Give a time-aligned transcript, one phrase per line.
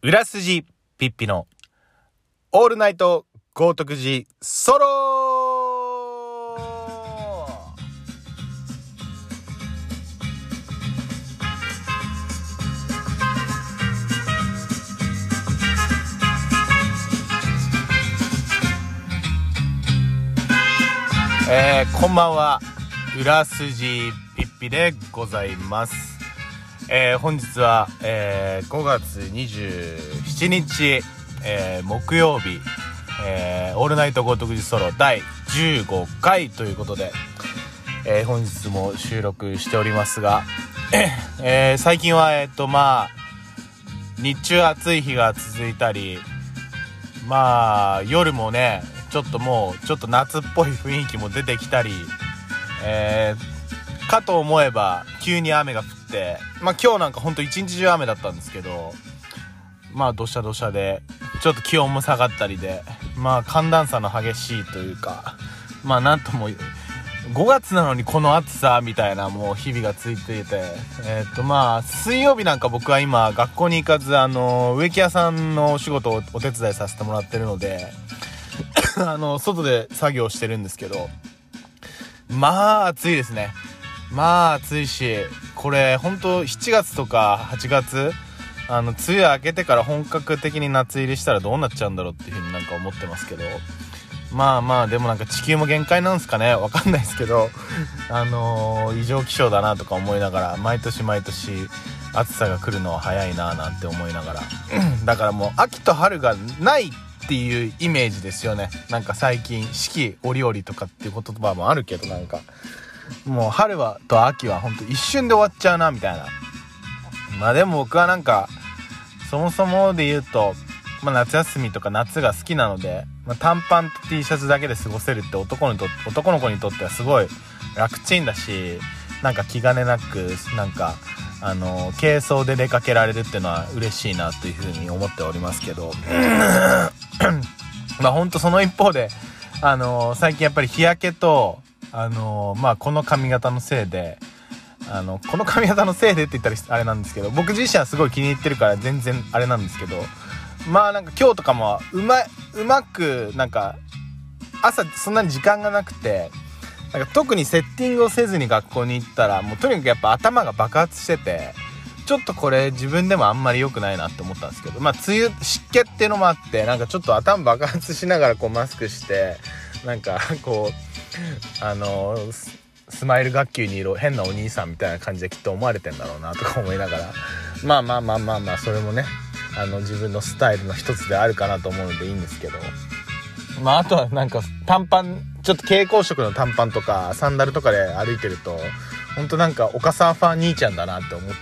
[0.00, 0.64] 裏筋
[0.96, 1.48] ピッピの
[2.52, 4.86] オールナイト豪徳寺ソロ
[21.50, 22.60] えー、こんばんは。
[23.20, 26.17] 裏筋ピッピでございます。
[26.90, 31.02] えー、本日は、えー、5月27日、
[31.44, 32.60] えー、木曜日、
[33.26, 37.12] えー、オールナイト豪徳寺ソロ第15回ということで、
[38.06, 40.44] えー、本日も収録しておりますが、
[41.42, 43.08] えー、最近は、えっ、と、まあ、
[44.16, 46.18] 日中暑い日が続いたり、
[47.26, 51.90] まあ、夜もね、ちょっともう、ちょっと夏っぽい雰囲気も出てきたり、
[52.82, 55.97] えー、かと思えば、急に雨が降って、
[56.62, 58.92] まあ今日なんかほんと一日中雨だったんですけど、
[59.92, 61.02] まあどしゃどしゃで、
[61.42, 62.82] ちょっと気温も下がったりで、
[63.16, 65.36] まあ寒暖差の激しいというか、
[65.84, 66.48] まあなんとも、
[67.34, 70.62] 5月なのにこの暑さみたいなもう日々がついていて、
[71.04, 77.86] えー、っとまあ水曜日なんか僕は今学校に行かずあの植木屋さんのお仕事をお手伝いさせてもらってるので
[78.96, 81.08] あの外で作業してるんですけど
[82.30, 83.50] まあ暑いですね。
[84.12, 85.16] まあ暑いし
[85.54, 88.12] これ本当7月とか8月
[88.68, 93.44] あの梅雨明けてから本格的に夏入りしたらどうなっちゃうんだろうっていうふうになんか思ってますけど。
[94.30, 96.54] まあまあでもなんか地球も限界なんですかね？
[96.54, 97.48] わかんないですけど。
[98.10, 101.66] あのー、異常気象だなとか思いながら毎年毎年
[102.12, 104.42] 暑さが来るのは早いななんて思いながら。
[105.06, 108.68] だからもう秋と春がないっていうイメージですよね。
[108.90, 112.40] なんか最近四季折々とかっていう言葉もあるけどなんか。
[113.26, 116.26] もう春はと秋はほんと一瞬で終わっちゃうなみたいな。
[117.40, 118.48] まあでも僕はなんか
[119.30, 120.54] そもそもで言うと、
[121.02, 127.28] まあ、夏休みとか夏が好きなので、まあ、短パンと T シャツだけで過ごせるって男にと男の子にとってはすごい
[127.76, 128.78] 楽ちんだし
[129.22, 130.94] なんか気兼ねなくなんか
[131.40, 135.92] あの軽装で出かけられるっていうのは嬉しいなというふうに思っておりますけど。
[138.00, 139.08] まあほんとその一方で
[139.60, 141.60] あの最近やっぱり日焼けと
[141.92, 144.18] あのまあこの髪型のせいで
[144.90, 149.96] あのこの髪型のせいでって言ったらあれなんですけど僕自身はすごい気に入ってるから全然あれなんですけど
[150.70, 152.16] まあなんか今日とかもうま
[152.54, 153.76] うまくなんか
[154.62, 156.30] 朝そんなに時間がなくて
[156.92, 161.52] なんか特にセッティングをせずに学校に行ったらもうとにかくやっぱ頭が爆発してて
[162.06, 169.36] ちょっとこれ自分でもあんまり良くないなって思ったんですけどまあ梅雨湿気っていうのもあってなんかちょっと頭爆発しながらこうマスクして
[169.84, 170.87] なんかこう
[171.60, 172.16] あの
[172.88, 177.12] スマイル学級にいる変なお兄さんみたいな感じできっと思われてんだろうなとか思いながら。
[177.62, 179.04] まあまあまあまあまあそれもね
[179.56, 182.58] あの自分のスタイルの一つであるかなと思うのでいいんですけど。
[183.62, 188.60] まああとはなんか短パンちょっと蛍光色の短パンとかサンダルとかで歩いてると
[189.16, 191.34] ほんとなんか岡サーファー兄ちゃんだなって思って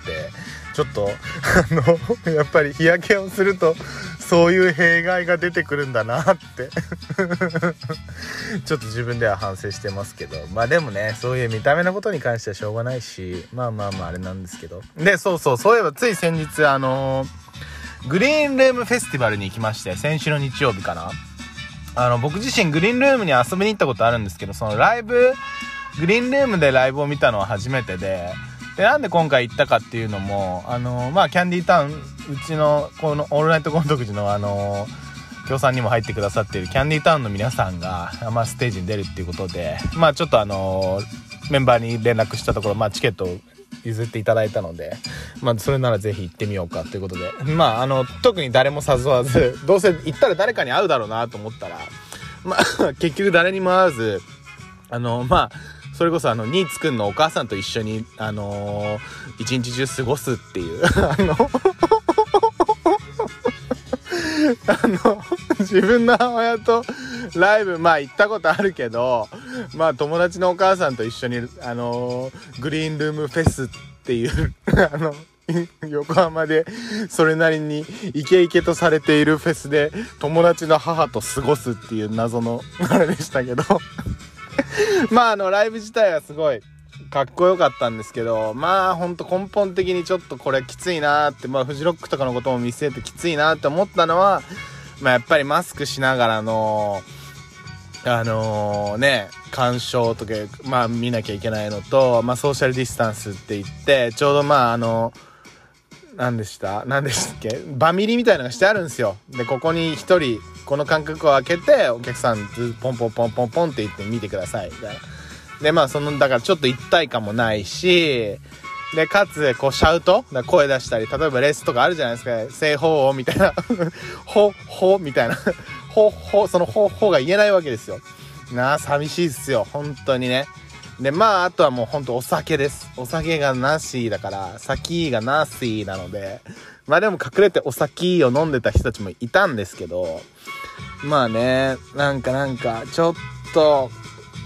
[0.72, 3.74] ちょっとあのやっぱり日焼けをすると
[4.28, 6.68] そういう弊害が出てくるんだなって。
[8.64, 10.36] ちょっと自分では反省してますけど。
[10.52, 13.46] まあでもねそういう見た目のことに関してはしょうがないし。
[13.52, 14.82] まあまあまああれなんですけど。
[14.96, 21.10] でそうそうそういえばつい先日あのー、グリーンルームフェスティバルに行きまして先週の日曜日かな。
[21.94, 25.32] あの僕自身グリーンルームに遊びに行ったことあるんですけどそのライブ
[25.98, 28.32] グリーンルームでライブを見たのは初めてで。
[28.76, 34.86] でなんで今回行ったかっていうのもあのー、まあキャンディータウンうちのこの「オールナイトコントクのあの
[35.48, 41.00] 協賛にも入ってくださっているキャンディータウンの皆さんが、まあ、ステージに出るっていうことでまあちょっとあの
[41.50, 43.38] メンバーに連絡したところ、まあ、チケットを
[43.84, 44.96] 譲っていただいたので、
[45.40, 51.78] まあ、それならぜひ行ってみようかということで、まあ、あの、特に誰も誘わず、 どうせ行ったら誰かに会うだろうなと思ったら、
[52.44, 54.20] まあ、 結局誰にも会わず、
[54.90, 55.56] あの、まあ、
[55.94, 58.98] それこそあの、ニーツくんのお母さんと一緒に、あの、
[59.38, 61.50] 一日中過ごすっていう、 あの
[65.04, 65.22] の、
[65.60, 66.84] 自分の母親と
[67.34, 69.28] ライブ、まあ行ったことあるけど、
[69.74, 73.68] まあ友達のお母さんと一緒に、あの、グリーンルームフェスっ
[74.04, 74.54] ていう、
[74.92, 75.14] あの、
[75.88, 76.66] 横浜で
[77.08, 83.62] それなりにイケイケとされているフェスで友達の母と過ごすっていう謎のあれでしたけど。
[85.10, 86.60] まああのライブ自体はすごい
[87.16, 94.42] かっこよかったんですけど、まあほんと根本的にちょっとこれきついなーって、まあフジロックとかのことも見据えてきついなって思ったのは、
[95.00, 97.00] まあやっぱりマスクしながらの、
[98.04, 100.32] あのー、ね、鑑賞とか、
[100.64, 105.14] まあ見なきゃいけないのと、まあソーシャルディスタンスって言って、ちょうどまああの、
[106.16, 106.84] 何でした？
[106.84, 107.62] 何でしたっけ？
[107.78, 109.16] バミリみたいのがしてあるんですよ。
[109.30, 112.46] でここに1人この間隔を空けてお客さん
[112.82, 114.70] ポンポンポンポンポンって言って見てください。
[114.70, 115.00] みたいな。
[115.60, 118.38] でまあそのだからちょっと一体感もないし
[118.94, 120.24] で、かつ、こう、シャウト？
[120.46, 122.54] 声出したり、例えばレースとかあるじゃないですか。
[122.54, 123.52] 正方みたいな。
[124.24, 125.36] ほ、ほ、みたいな。
[125.90, 128.00] ほ、ほ、そのほ、ほが言えないわけですよ。
[128.52, 129.66] なあ、寂しいっすよ。
[129.70, 130.46] 本当にね。
[131.00, 132.88] で、まあ、あとはもうほんとお酒です。
[132.96, 136.40] お酒がなしだから、先がなしなので、
[136.86, 140.22] まあでも隠れてお酒を飲んでた人たちもいたんですけど、
[141.02, 143.14] まあね、なんかなんか、ちょっ
[143.52, 143.90] と、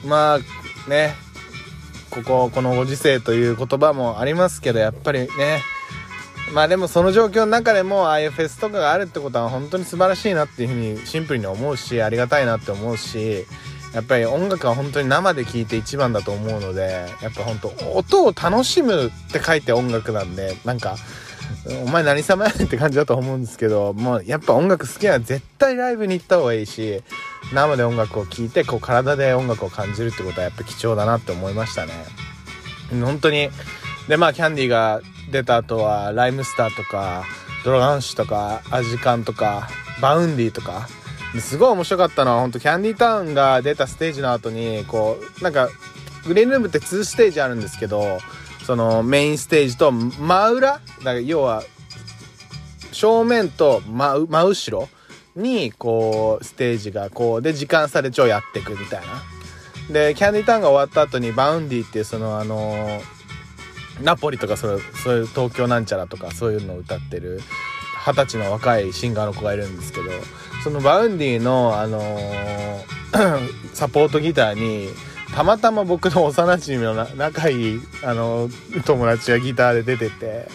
[0.04, 0.38] まあ、
[0.90, 1.14] ね、
[2.10, 5.62] ここ、このご時世という言葉もありますけど、やっぱりね、
[6.52, 13.46] まあでもその状況の中でもああいうフェスとかがあるってことは本当に素晴らしいなっていうふうにシンプルに思うし、ありがたいなって思うし、
[13.94, 20.96] やっぱり音楽は本当に生で聴いて一番だと思うので、やっぱ本当音を楽しむって書いて音楽なんで、なんか、
[21.84, 27.02] お前何様やねんって感じだと思うんですけど、もうやっぱ音楽好きなら絶対ライブに行った方がいいし、
[27.52, 31.92] 生で音楽を聴いて、こう体で音楽を感じるってことはやっぱ貴重だなって思いましたね。
[33.02, 33.50] 本当に。
[34.08, 35.00] で、まあキャンディーが
[35.30, 37.24] 出た後は、ライムスターとか、
[37.64, 39.68] ドラゴンアッシュとか、アジカンとか、
[40.00, 40.88] バウンディとか、
[41.38, 45.68] すごい面白かったのは、本当キャンディータウンが出たステージの後に、こう、なんか、
[46.26, 48.18] グリーンルームって2ステージあるんですけど、
[48.70, 50.74] そのメインステージと真裏？
[50.74, 50.80] だか
[51.14, 51.64] ら要は
[52.92, 54.88] 正面と真真後ろ？
[55.34, 59.00] にこうステージがこうで時間差でこうやってくみたい
[59.88, 59.92] な。
[59.92, 63.00] でキャンディータウンが終わった後にバウンディっていうそのあの
[64.02, 67.40] ナポリとかそうそういう東京なんちゃらとかそういうのを歌ってる
[68.06, 70.12] 二十歳の若いシンガーの子がいるんですけど
[70.62, 71.98] そのバウンディのあの、
[73.74, 74.90] サポートギターに
[75.34, 78.48] たまたま僕の幼馴染の仲いい、あの、
[78.84, 80.48] 友達がギターで出てて、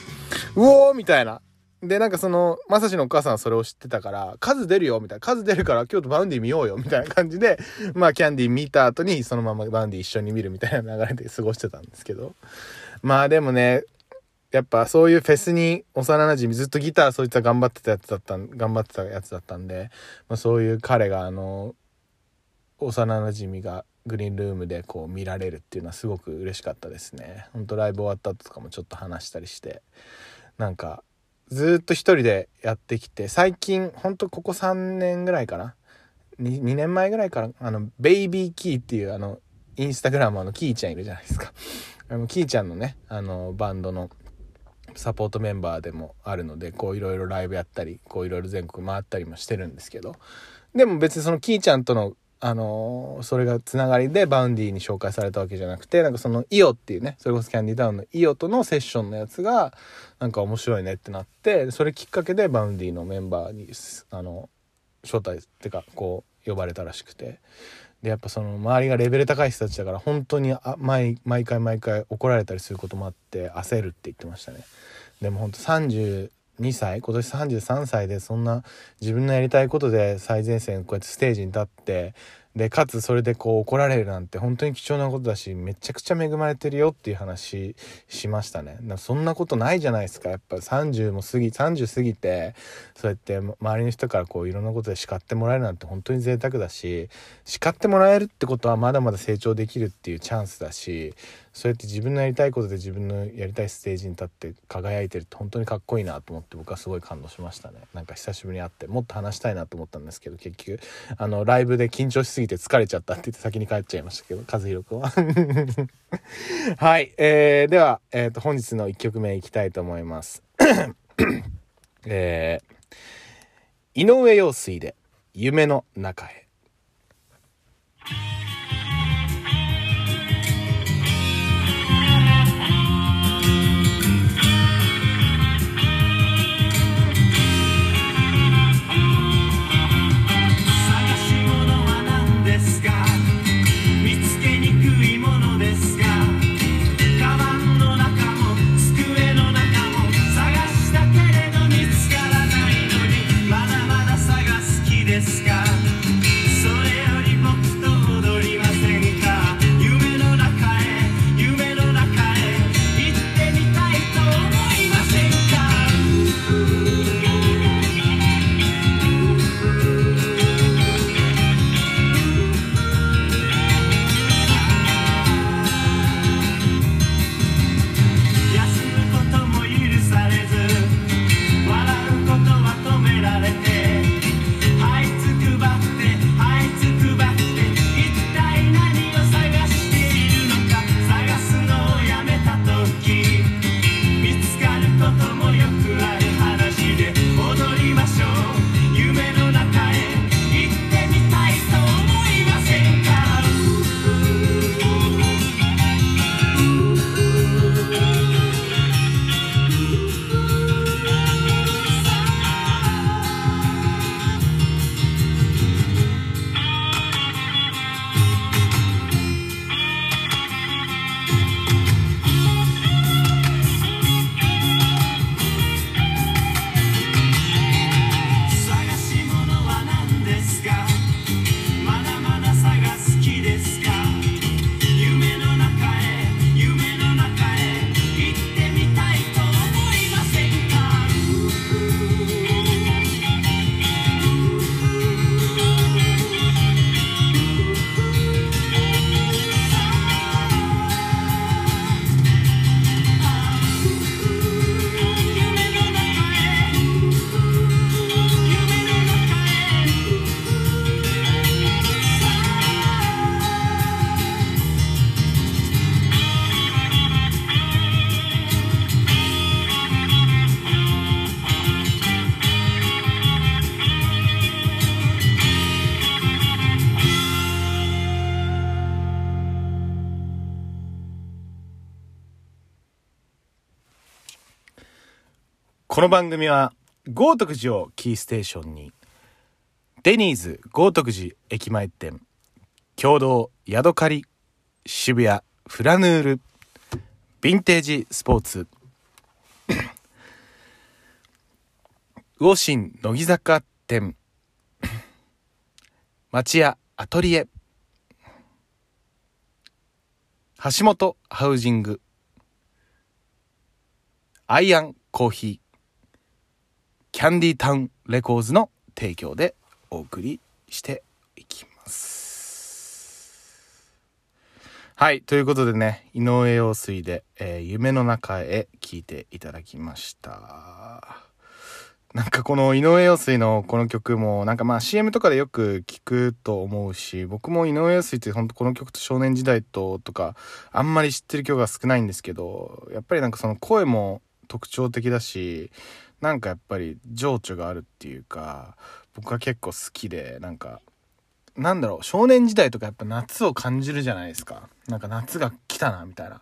[0.56, 1.42] うおーみたいな。
[1.82, 5.20] で、なんかその、まさしのお母さんはそれを知ってたから、カズ出るよみたいな。
[5.22, 7.58] カズ出るから今日とバウンディ見ようよみたいな感じで、
[7.94, 12.34] まあキャンディー見た後にそのままバウンディ一緒に見るみたいな流れで過ごしてたんですけど。
[13.02, 13.84] まあでもね、
[14.52, 19.90] やっぱそういうフェスに幼馴染ずっとギターそいつは頑張ってたやつだった頑張ってたやつだったんで、
[20.30, 21.76] まあ、そういう彼があの、
[22.80, 27.48] 幼馴染がグリーンルームでこう見られるっていうのはすごく嬉しかったですね。
[27.54, 29.82] ほんとライブ終わった後とかもちょっと話したりして。
[30.58, 31.04] なんか
[31.50, 35.76] ずっと一人でやってきて最近ほんとここ3年ぐらいかな。
[36.40, 39.40] 2, 2年前ぐらいからあのベイビーキーっていうあの
[39.78, 41.54] インスタグラマーのキーちゃんいるじゃないですか。
[42.10, 44.10] あのキーちゃんのねあのバンドの
[44.96, 50.16] サポートメンバーでもあるのでこういろいろライブやったりこういろいろ全国回ったりもしてるんですけど。
[50.76, 52.16] でも別にそのキーちゃんとの
[52.48, 59.74] あの、それがつながりでバウンディに紹介されたわけじゃなくて、なんかそのイオっていうね、それこそキャンディータウンのイオとのセッションのやつが、
[60.20, 63.72] なんか面白いねってなって、それきっかけでバウンディのメンバーに、
[64.12, 64.48] あの、
[65.04, 67.40] 招待ってか、こう、呼ばれたらしくて。
[68.04, 74.60] で、やっぱその周りがレベル高い人たちだから、本当にあ毎毎回毎回怒られたりすることもあって、焦るって言ってましたね。
[75.20, 76.30] でも本当30、
[76.60, 78.64] 2歳今年33歳でそんな
[79.02, 82.14] 自分のやりたいことで最前線こうやってステージに立って
[82.56, 87.76] でかつそれでこう怒られるなんて本当に貴重なことだしめちゃくちゃ恵まれてるよっていう話
[88.08, 88.78] しましたね。
[88.96, 90.30] そんなことないじゃないですか。
[90.30, 92.56] やっぱ30も過ぎ30過ぎて
[92.96, 97.10] そうやって周りの人からこういろんなことで叱ってもらえるなんて本当に贅沢だし
[97.44, 101.14] 叱ってもらえるってことはまだまだ成長できるっていうチャンスだし
[101.56, 107.78] そうやって自分のやりたいことで自分のやりたいステージに立って輝いてるって本当にかっこいいなと思って僕はすごい感動しましたね。
[107.94, 110.82] なんか久しぶりに会ってもっと話したいなと思ったんですけど結局
[111.18, 115.14] あのライブで緊張しすぎて疲れちゃったって言って先に帰っちゃいましたけど和弘君は。
[116.76, 120.44] はい、えー、では、えーと、本日の1曲目いきたいと思います。
[122.06, 124.94] えー、井上陽水で
[125.34, 126.45] 夢の中へ。
[285.96, 286.74] この番組は
[287.08, 288.92] 豪徳寺をキーステーションに
[290.04, 292.20] デニーズ豪徳寺駅前店
[292.98, 294.26] 共同ヤドカリ
[294.86, 296.40] 渋谷フラヌール
[297.40, 298.68] ヴィンテージスポーツ
[302.42, 304.18] 魚心乃木坂店
[306.30, 307.48] 町屋アトリエ
[310.62, 312.02] 橋本ハウジング
[314.46, 315.65] アイアンコーヒー
[317.16, 319.56] キャンディータウンレコーズの提供で
[319.90, 321.02] お送りして
[321.38, 323.90] いきます。
[324.96, 331.22] はいということでね井上陽水で、えー夢の中へ」聞いていただきました。
[332.14, 340.36] なんかこの井上陽水のこの曲もなんかまあ CM とかでよく聞くと思うし僕も井上陽水って本当この曲と少年時代ととか
[340.70, 345.72] あんまり知ってる曲が少ないんですけどやっぱりなんかその声も特徴的だし
[346.26, 348.76] なんかやっぱり情緒があるっていうか
[349.14, 350.82] 僕は結構好きでなんか
[351.56, 354.68] なんだろう少年時代とかやっぱ夏を感じるじゃないですか。
[354.88, 356.42] なんか夏が来たなみたいな。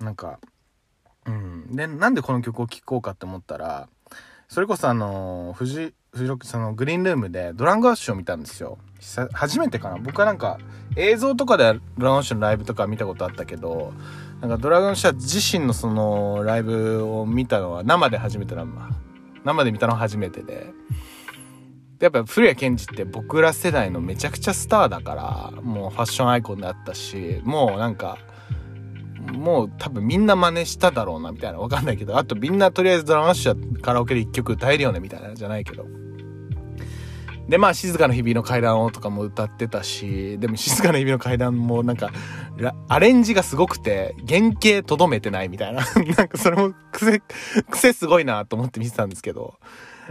[0.00, 0.40] なんか
[1.24, 1.76] うん。
[1.76, 3.88] でなんでこの曲を聴こうかって思ったら
[4.48, 8.78] それこそあのフジフジロックそのグリーンルームでドラングアッシュを見たんですよ。
[9.32, 9.98] 初めてかな。
[9.98, 10.58] 僕はなんか
[10.96, 13.92] 映像とかでドラゴンアッシュのライブとか見たことあったけど
[14.40, 18.64] なんかドラゴンシャ自身のそのライブを見たのは生で初めてな
[19.44, 20.72] 生で見たのは初めてで。
[22.00, 28.16] やっぱ古谷健二って僕ら世代のめちゃくちゃスターだからもうファッションアイコンだったしもうなんか
[29.34, 31.58] もう多分みんな真似しただろうなみたいな。
[31.58, 32.16] わかんないけど。
[32.16, 35.99] あとみんなとりあえずドラゴンアッシュはカラオケで一曲歌えるよねみたいなじゃないけど。
[37.50, 42.12] でまあ静かな日々の階段をとかも歌ってたしでも静かな日々の階段もなんか
[42.86, 45.82] アレンジがすごくて原型とどめてないみたいな。
[46.16, 47.20] なんかそれも癖
[47.68, 49.58] 癖すごいなと思って見てたんですけど。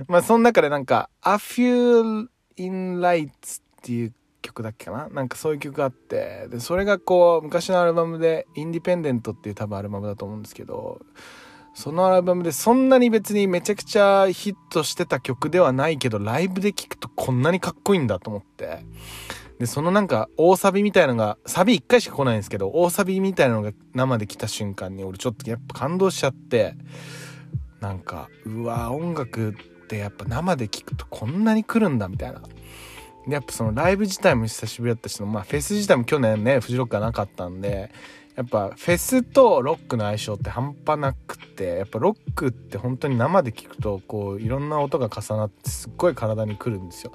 [0.08, 2.28] まあその中でなんか「A Few
[2.58, 3.32] in Lights」っ
[3.84, 5.08] ていう曲だっけかな？
[5.08, 11.00] なんかそういう曲があってでそれがこう昔のアルバムで「インディペンデント」っていう多分アルバムだと思うんですけど
[11.74, 18.86] そのアルバムでそんなに別にめちゃくちゃヒットしてた曲ではないけどライブで聴くとこんなにかっこいいんだと思って
[19.60, 26.76] でそのなんか大サビみたいなのがサビ1回しか来ないんですけど大サビみたいなのが生で来た瞬間に俺ちょっとやっぱ感動しちゃって
[27.82, 32.42] なんかうわ音楽ってやっぱ生で聴くとこんなに来るんだみたいな。
[33.28, 37.92] でやっぱそのライブ自体も久しぶりだったし、まあ、フェス自体も去年ねフジロックがなかったんで
[38.40, 47.12] やっぱフェスとロックの相性って半端なくてやっぱロックって本当に生で聞くとこういろんな音が重なってすっごい体にくるんですよ。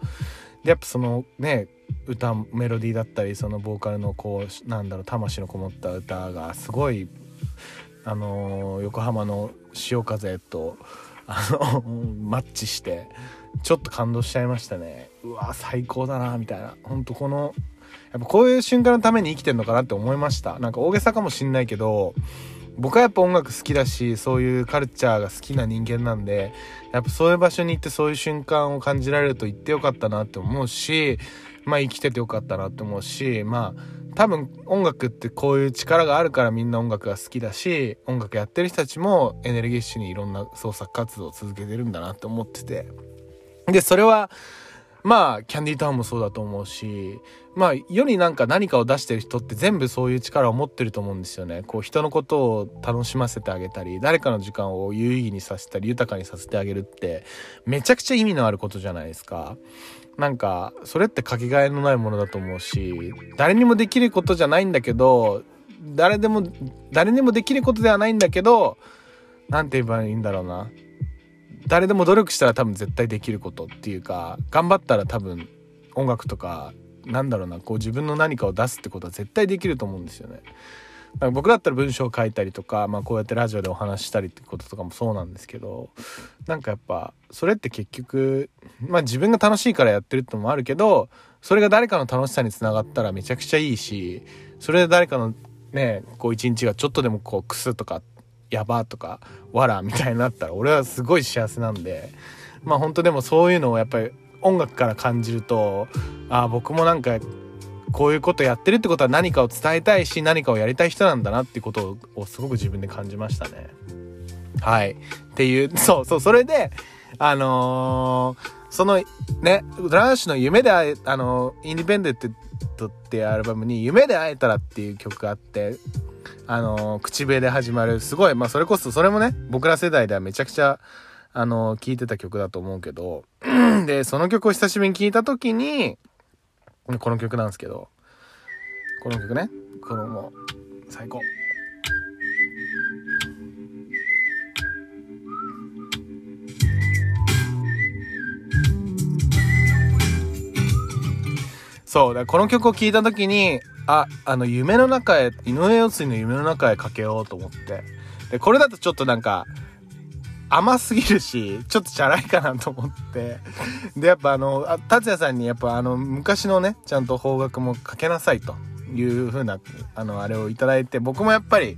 [0.64, 1.68] でやっぱそのね
[2.06, 7.08] 歌メロディーだったりそのボーカルのこうなんだろう魂のこもった歌がすごい
[8.04, 10.76] あの、横浜の潮風と
[11.26, 13.08] あのマッチして
[13.62, 17.54] ちょっと感動しちゃいましたねうわ最高だなみたいなほんとこの
[18.14, 20.60] やっぱこういう瞬間のために生きてんのかなって思いました。
[20.60, 22.14] なんか大げさかもしんないけど
[22.78, 26.52] 僕はやっぱ音楽好きだしそういうカルチャーが好きな人間なんで
[26.92, 31.18] やっぱそういう場所に行ってそういう瞬間を感じられると言ってよかったなって思うし
[31.64, 42.86] まあ生きててよかったなって思うしまあ多分音楽ってこういう力があるからみんな音楽が好きだし音楽やってる人たちもエネルギッシュにいろんな創作活動を続けてるんだなって思ってて。
[43.66, 44.30] でそれは
[45.04, 47.20] まあキャンディータウンもそうだと思うし
[47.54, 51.62] まあ世になんか何かを出してる人って全部そういう力を持ってると思うんですよね。
[51.66, 57.24] こう人のことを楽しませてあげたり誰かの時間を有意義にさせたり豊かにさせてあげるって
[57.66, 59.56] めちゃくちゃ意味のあることじゃないですか。
[60.16, 65.42] なんかそれってかけがえのないものだと思うし誰にもできることじゃないんだけど
[65.84, 66.44] 誰でも
[66.92, 68.78] 誰にもできることではないんだけど
[69.48, 70.70] 何て言えばいいんだろうな
[71.66, 75.48] 誰でも努力したら多分絶対できることっていうか頑張ったら多分
[75.94, 76.72] 音楽とか
[77.06, 80.42] なんだろうなこう自分の何かを出すってことは絶対できると思うんですよね。
[81.14, 85.90] だから僕だったら文章を書いたりとか、まあ、こうやってラジオでお話したりってこととかもそうなんですけど
[86.46, 91.08] なんかやっぱそれって結局、まあ、自分が楽しいからやってるってのもあるけど
[91.40, 94.22] それが誰かの楽しさにつながったらめちゃくちゃいいし
[94.58, 95.34] それで誰かの
[95.72, 98.02] ねこう一日がちょっとでもこうクスとか
[98.54, 99.20] やばとか
[99.52, 102.10] わらみたいになったら俺はすごい幸せなんで
[102.62, 105.88] まあ本当でもそういうのをやっぱり音楽から感じると
[106.28, 107.18] ああ僕もなんか
[107.92, 113.68] こういうことやってるってことは何かを伝えたいし何かをやりたい人なんだなってことをすごく自分で感じましたね。
[114.60, 114.92] はい。
[114.92, 114.96] っ
[115.34, 116.72] ていう、そうそう、それで、
[117.18, 119.00] あのー、その
[119.42, 122.16] ね、ドランシュの夢で会え、あの、インディペンデン
[122.76, 125.76] トってアルバムに夢で会えたらっていう曲があって、
[126.46, 130.78] あの、口笛で始まる、すごい、まあそれこそ、それもね、僕ら世代ではめちゃくちゃ、
[131.32, 133.24] あの、聴いてた曲だと思うけど、
[133.86, 135.96] で、その曲を久しぶりに聴いた時に、
[136.98, 137.88] この曲なんですけど、
[139.02, 139.48] この曲ね、
[139.86, 140.32] このも
[140.86, 141.20] う、最高。
[151.94, 157.84] そうだこの曲を聴いた時にああの夢の中へ井上陽水の夢の中へかけようと思って。
[158.32, 159.44] でこれだとちょっとなんか
[160.48, 163.38] 甘すぎるしちょっとチャラいかなと思って。
[163.96, 168.56] でやっぱあの達也さんにやっぱあの昔のねちゃんと方角もかけなさいと。
[168.92, 169.58] いう風な
[169.96, 171.76] あのあれをいただいて僕もやっぱり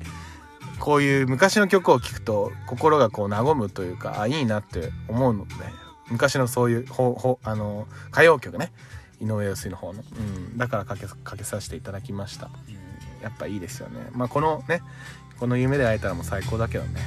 [0.78, 5.54] こういう昔の曲を聴くと心がこう和むというかあいいなって思うので
[6.10, 8.72] 昔のそういうほほあの歌謡曲ね。
[9.20, 12.70] 井上陽水の方の、うん、だからかけかけさせていただきました、う
[13.20, 14.08] ん、やっぱいいですよね。
[14.12, 14.82] まあこのね
[15.38, 17.00] この夢で会えたらもう最高だけどね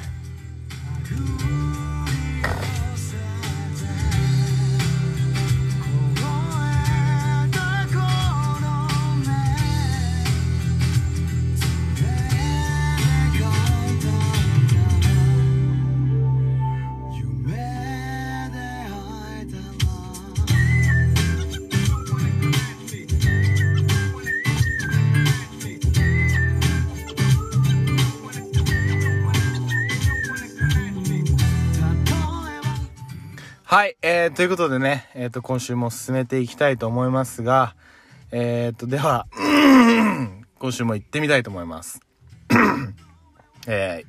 [33.72, 37.76] はい、えー、ということでね、えっ、ー、と、今週も進めていきたいと思いますが、
[38.32, 39.28] えっ、ー、と、では、
[40.58, 42.02] 今週も行ってみたいと思います。
[43.70, 44.06] え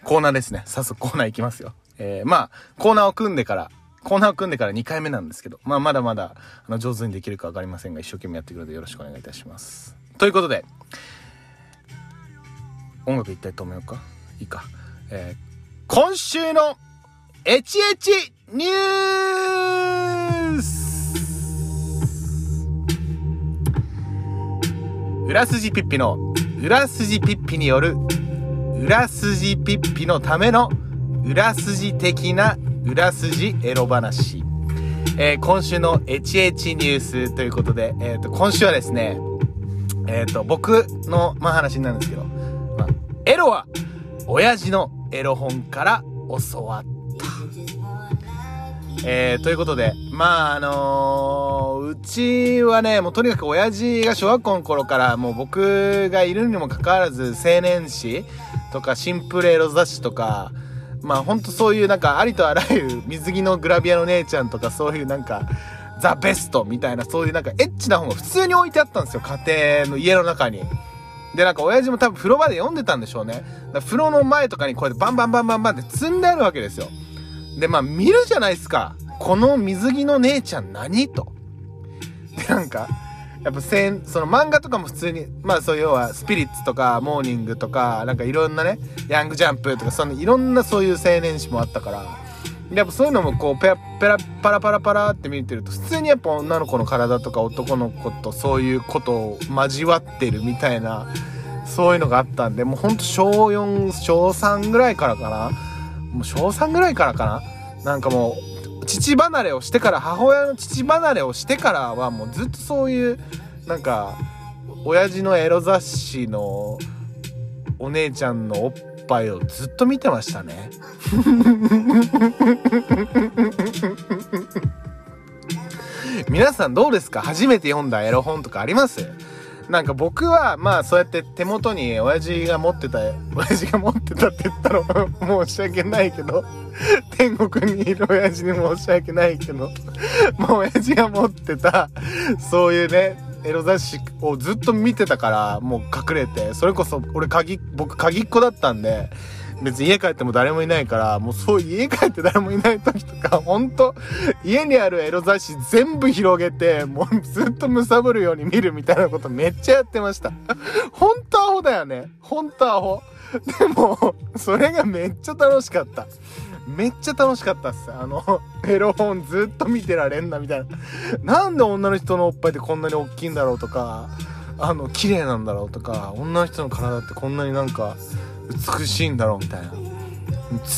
[0.00, 0.62] ー、コーナーですね。
[0.64, 1.74] 早速コーナー行きますよ。
[1.98, 3.70] えー、まあ、コーナーを組んでから、
[4.02, 6.34] コーナーを組んでから2回目なんですけど、まあ、まだまだ、
[6.66, 9.94] あの、上手にできるかわかりませんが、一生懸命やってくれてよろしくお願いいたします。
[10.16, 10.64] ということで、
[13.04, 14.00] 音楽いきたいと思うか
[14.40, 14.64] いいか。
[15.10, 16.78] えー、今週の、
[17.44, 21.16] エチエチニュース
[25.26, 26.32] 裏筋ピッピの
[26.62, 27.96] 裏筋ピッピによる
[28.80, 30.70] 裏筋ピッピのための
[31.24, 34.44] 裏筋的な裏筋エロ話。
[35.18, 39.18] えー、今週のエチエチニュースということで、え、ー、と、今週はですね、
[40.06, 42.88] えっ、ー、と、僕の、まあ、話なんですけど、まあ、
[43.24, 43.66] エロは、
[44.28, 46.04] 親父のエロ本から
[46.52, 47.75] 教わった。
[49.08, 58.24] えー、ということで、まあ、あのー、うちはね、もうとにかく親父が小学校の頃からもう僕がいるにもかかわらず青年誌
[58.72, 60.50] とかシンプルエロ雑誌とか、
[61.02, 65.48] まあほんとそういうなんかありとあらゆる水着のグラビアの姉ちゃんとかそういうなんか、
[66.00, 70.64] ザ・ベストみたいなそういうなんかエッチな本が普通に置いてあったんですよ、家庭の家の中に。
[71.36, 73.44] で、なんか親父も多分風呂場で読んでたんでしょうね。
[73.72, 76.88] 風呂の前とかにこうやってバンバンバンバンバンって積んであるわけですよ。
[77.56, 78.96] で、まあ見るじゃないですか。
[79.18, 81.08] この水着の姉ちゃん何？
[81.08, 81.32] と。
[82.36, 82.88] で、なんか、
[83.42, 92.04] やっぱせん、その漫画とかも普通に、まあそう要はスピリッツとかモーニングとか、なんかいろんなね、ヤングジャンプとか、そのいろんなそういう青年誌もあったから、
[92.72, 101.06] やっぱそういうのもこうペラペラパラパラパラって見てると普通にやっぱ女の子の体とか男の子とそういうことを交わってるみたいな
[101.64, 105.50] そういうのがあったんでもうほんと小4小3ぐらいからかな
[106.16, 107.42] もう小3ぐらいからか
[107.84, 107.92] な？
[107.92, 108.36] なんかも
[108.82, 113.18] う、父離れをしてから、母親の父離れをしてからはもうずっとそういう、
[113.66, 114.16] なんか、
[114.84, 116.78] 親父のエロ雑誌の
[117.78, 118.72] お姉ちゃんのおっ
[119.06, 120.70] ぱいをずっと見てましたね。
[126.30, 127.20] 皆さんどうですか？
[127.20, 129.08] 初めて読んだエロ本とかあります？
[129.68, 133.00] なんか僕は、まあそうやって手元に親父が持ってた、
[133.34, 134.82] 親父が持ってたって言ったら
[135.46, 136.44] 申し訳ないけど、
[137.16, 139.70] 天国にいる親父に申し訳ないけど、
[140.38, 141.90] もう親父が持ってた、
[142.38, 149.10] そういうね、エロ雑誌をずっと見てたから、もう隠れて、それこそ俺鍵、僕鍵っ子だったんで、
[149.62, 153.94] 別に家帰っても誰もいないから、もうそう家帰って誰もいない時とか、ほんと、
[154.44, 160.32] 家にあるエロ雑誌全部広げて、もうずっと貪るように見るみたいなことめっちゃやってました。
[160.92, 162.10] ほんとアホだよね。
[162.20, 163.02] ほんとアホ。
[163.58, 166.06] でも、それがめっちゃ楽しかった。
[166.66, 167.90] めっちゃ楽しかったっす。
[167.92, 170.66] あの、エロ本ずっと見てられんな、みたい
[171.22, 171.42] な。
[171.44, 174.08] なんで女の人のおっぱいってこんなに大きいんだろうとか、
[174.58, 177.96] あの、綺麗なんだろうとか、女の人の体ってこんなになんか、
[178.78, 179.72] 美しいんだろうみたいな。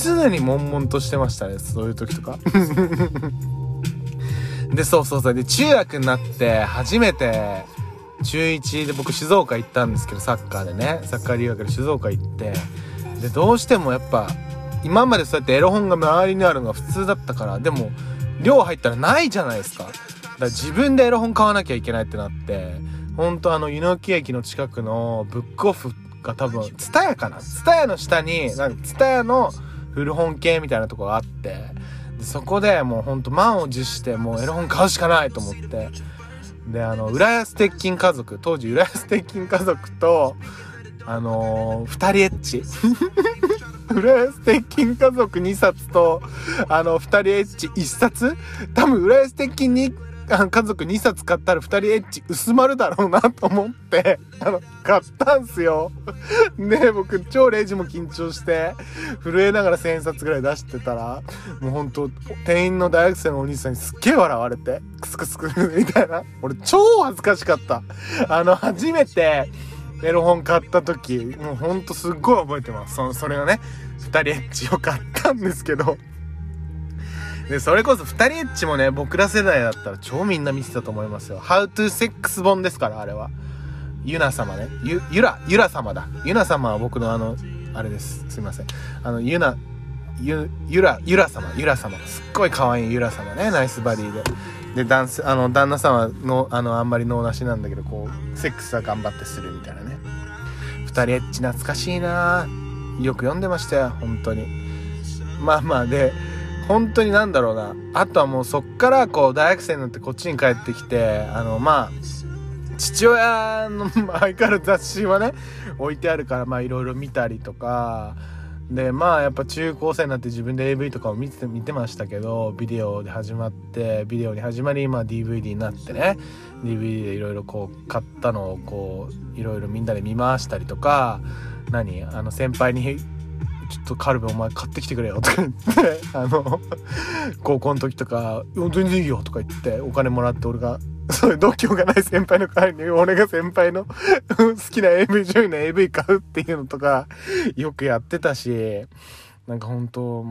[0.04, 2.38] 常に悶々としてましたねそういう時とか。
[4.72, 5.34] でそうそうそう。
[5.34, 7.64] で中学になって初めて
[8.22, 11.00] 中1で僕静岡行ったんですけどサッカーでね。
[11.04, 12.54] サッカー留学で静岡行って。
[13.20, 14.28] でどうしてもやっぱ
[14.84, 17.90] 今までそうやってエロ本が周りにあるのが普通だったからでも
[18.42, 19.84] 量入ったらないじゃないですか。
[19.84, 19.96] だか
[20.40, 22.98] ら自分でエロ本買わなきゃいけないってなって。
[23.18, 27.38] ほんとあの湯の木駅の近くのブックオフが多分ツタヤかな？
[27.38, 29.52] ツタヤの下になんかツタヤの
[29.92, 31.56] 古本系みたいなとこがあって
[32.18, 35.88] でそこでもうほんと満を持してもうエロ本買うしかないと思って。
[36.68, 40.36] であの浦安鉄筋家族当時浦安鉄筋家族と
[41.06, 42.62] あのー、二人エッチ。
[43.90, 46.20] 浦安鉄筋家族2冊と
[46.68, 48.36] あの二人エッチ1冊？
[48.74, 49.94] 多分浦安鉄筋に
[50.28, 55.90] 家族2冊買ったら2人エッチ薄まるだろうなと思って、 あの、買ったんすよ。
[56.58, 58.74] ね僕超レジも緊張して、
[59.22, 61.22] 震えながら1000冊ぐらい出してたら、
[61.60, 62.10] もうほんと、
[62.44, 66.22] 店員の大学生のお兄さんにすっげえ笑われて、クスクスクみたいな。
[66.42, 67.82] 俺超恥ずかしかった。
[68.28, 69.50] あの、初めて、
[70.02, 72.94] エロ本買った時、もうほんとすっごい覚えてます。
[72.94, 73.60] そのそれがね、
[73.98, 75.98] 2人エッチを買ったんですけど、
[77.48, 81.40] で、それこそ二人エッチもね、僕ら世代だったら超みんな見てたと思いますよ。
[81.40, 83.30] How to Sex 本ですから、あれは。
[84.04, 84.68] ユナ様ね。
[84.84, 86.08] ゆ、ゆら、ゆら様だ。
[86.24, 87.36] ユナ様は僕のあの、
[87.74, 88.24] あれです。
[88.28, 88.66] すいません。
[89.02, 89.56] あの、ユナ、
[90.20, 91.98] ゆ、ゆら、ゆら様、ゆら様。
[92.06, 93.50] すっごい可愛いゆら様ね。
[93.50, 94.22] ナイスバディで。
[94.74, 99.96] で、男性、あの、旦那様の、あの、あんまり脳なしなんだけど、こう、セックスは頑張ってするみたいなね。
[100.86, 102.46] 二人エッチ懐かしいな
[103.00, 104.46] よく読んでましたよ、本当に。
[105.40, 106.12] まあまあで、
[106.68, 107.74] 本当になんだろうな。
[107.94, 111.90] あとはもうそっからこう大学生になってこっちに帰ってきて、あのまあ、
[112.76, 113.88] 父親の
[114.20, 115.32] 相変わら雑誌はね、
[115.78, 118.16] 置いてあるからまあいろいろ見たりとか、
[118.70, 126.18] でまあやっぱ中高生になって自分で AV とかを見て見てましたけどビデオで始まってビデオに始まりまあ DVD になってね
[126.62, 131.20] DVD でいろいろこう買ったのをこういろいろみんなで見回したりとか。
[131.70, 132.04] 何？
[132.04, 132.98] あの先輩に
[133.68, 136.60] ちょっとカルベお前買ってきてくれよとか言ってあの
[137.42, 140.78] 高校の時とか「全然いいよ」とか言ってお金もらって俺が
[141.10, 143.84] そういう度胸がない先輩の代わりに俺が先輩の
[144.36, 147.06] 好きな AV 女優の AV 買うっていうのとか
[147.56, 148.86] よくやってたし
[149.46, 150.24] なんか本当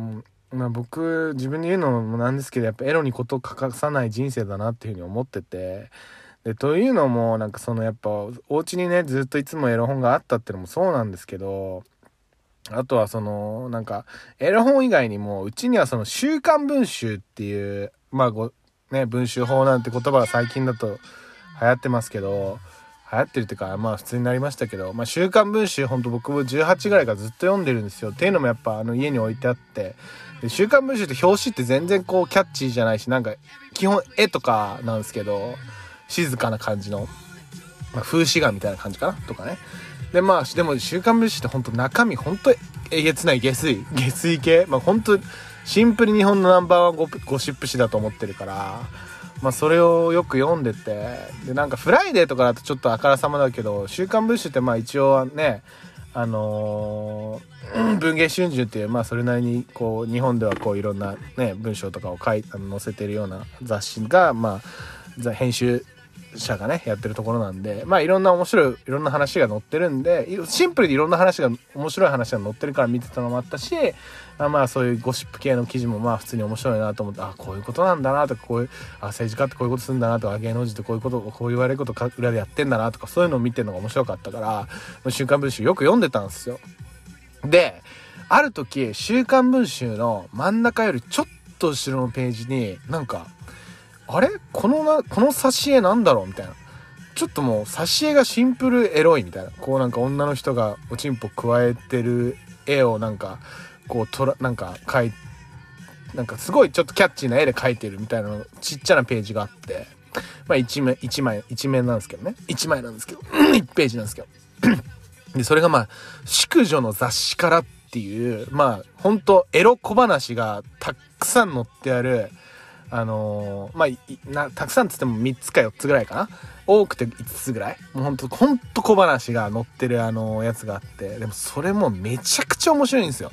[0.52, 5.90] まあ僕自分で言うのもなんですけどやっぱエロに事欠かさない人生だなっていうふうに思ってて
[6.44, 11.84] でというのもなんかそのやっぱお家にねずっといつもエロ本があったっていうのもそうなんですけど
[12.72, 14.06] あとはその、なんか、
[14.40, 18.52] エロ本以外にも、うちにはその、週刊文集っていう、まあご、
[18.92, 21.00] ね、文集法なんて言葉が最近だと
[21.62, 22.60] 流行ってますけど、
[23.12, 28.12] 流行ってるっていうか、まあ普通になりましたけど、まあ週刊文集ほんと僕も18ぐらいからずっと読んでるんですよ。
[28.12, 29.96] っていうのもやっぱあの家に置いてあって、
[30.42, 33.34] で週刊文集って表紙って全然こうキャッチーじゃないし、なんか
[33.74, 35.56] 基本絵とかなんですけど、
[36.10, 37.08] 静かな感じの、
[37.94, 39.58] まあ、風刺画みたいな感じかなとかね。
[40.14, 42.54] でまあでも「週刊文春」って本当中身本当
[42.92, 44.66] えげつない下水 下水系。
[44.68, 45.20] まあ本当
[45.66, 48.82] シンプル日本のナンバーワンゴゴシップ誌だと思ってるから
[49.42, 51.18] まあそれをよく読んでて。
[51.46, 55.64] でなんかフライデーとかだとちょっとあからさまだけど「週刊文春」ってまあ一応ね
[56.14, 64.62] あのー、文藝春秋っていうまあそれなりにこう日本ではこういろんなね文章とかを書い載せてるような雑誌がま
[65.26, 65.86] あ編集
[66.36, 73.76] 社がね、やってるところなんで、まあいろんな面白い、いろんな話が載ってるんで、シンプルにいろんな話が、面白い話が載ってるから見てたのもあったし、
[74.38, 78.70] あまあそういうゴシップ系の記事もまあ普通に面白いなと思って、あ、こういうことなんだなとか、こういう、
[79.02, 84.68] あ、政治家ってこういうことするんだなとか、芸能人ってこういうこと、こう言われること裏でやってんだなとか、そういうのを見てるのが面白かったか
[85.06, 86.60] ら、週刊文春よく読んでたんですよ。
[87.44, 87.82] で、
[88.30, 91.26] ある時、週刊文春の真ん中よりちょっ
[91.60, 93.28] と後ろのページに、なんか、
[94.08, 94.30] あれ？
[94.54, 96.28] このな、この挿絵なんだろう？
[96.28, 96.54] みたいな。
[97.16, 99.52] ちょっともう挿絵がシンプルエロいみたいな。
[99.52, 103.40] こうなんか女の人がおちんぽ加えてる絵をなんか、
[103.88, 105.28] こうとら、なんか描いて
[106.14, 108.30] なんかすごいちょっとキャッチーな絵で描いてるみたいな、
[108.62, 109.88] ちっちゃなページがあって、
[110.48, 112.36] まあ一面、一枚、一面なんですけどね。
[112.48, 113.22] 一枚なんですけど、
[113.54, 114.28] 1ページなんですけど。
[115.36, 115.90] で、それがまあ、
[116.26, 122.32] 淑女の雑誌からっていう、まあ、ほんとエロ小話がたくさん載ってある、
[122.90, 126.30] あのー、まあ、な、たくさんつっても3つか4つぐらいかな。
[126.66, 127.78] 多くて5つぐらい。
[127.94, 133.32] もうほんと、ほんと小話が載ってるあのやつがあって、でもそれもめちゃくちゃ面白いんですよ。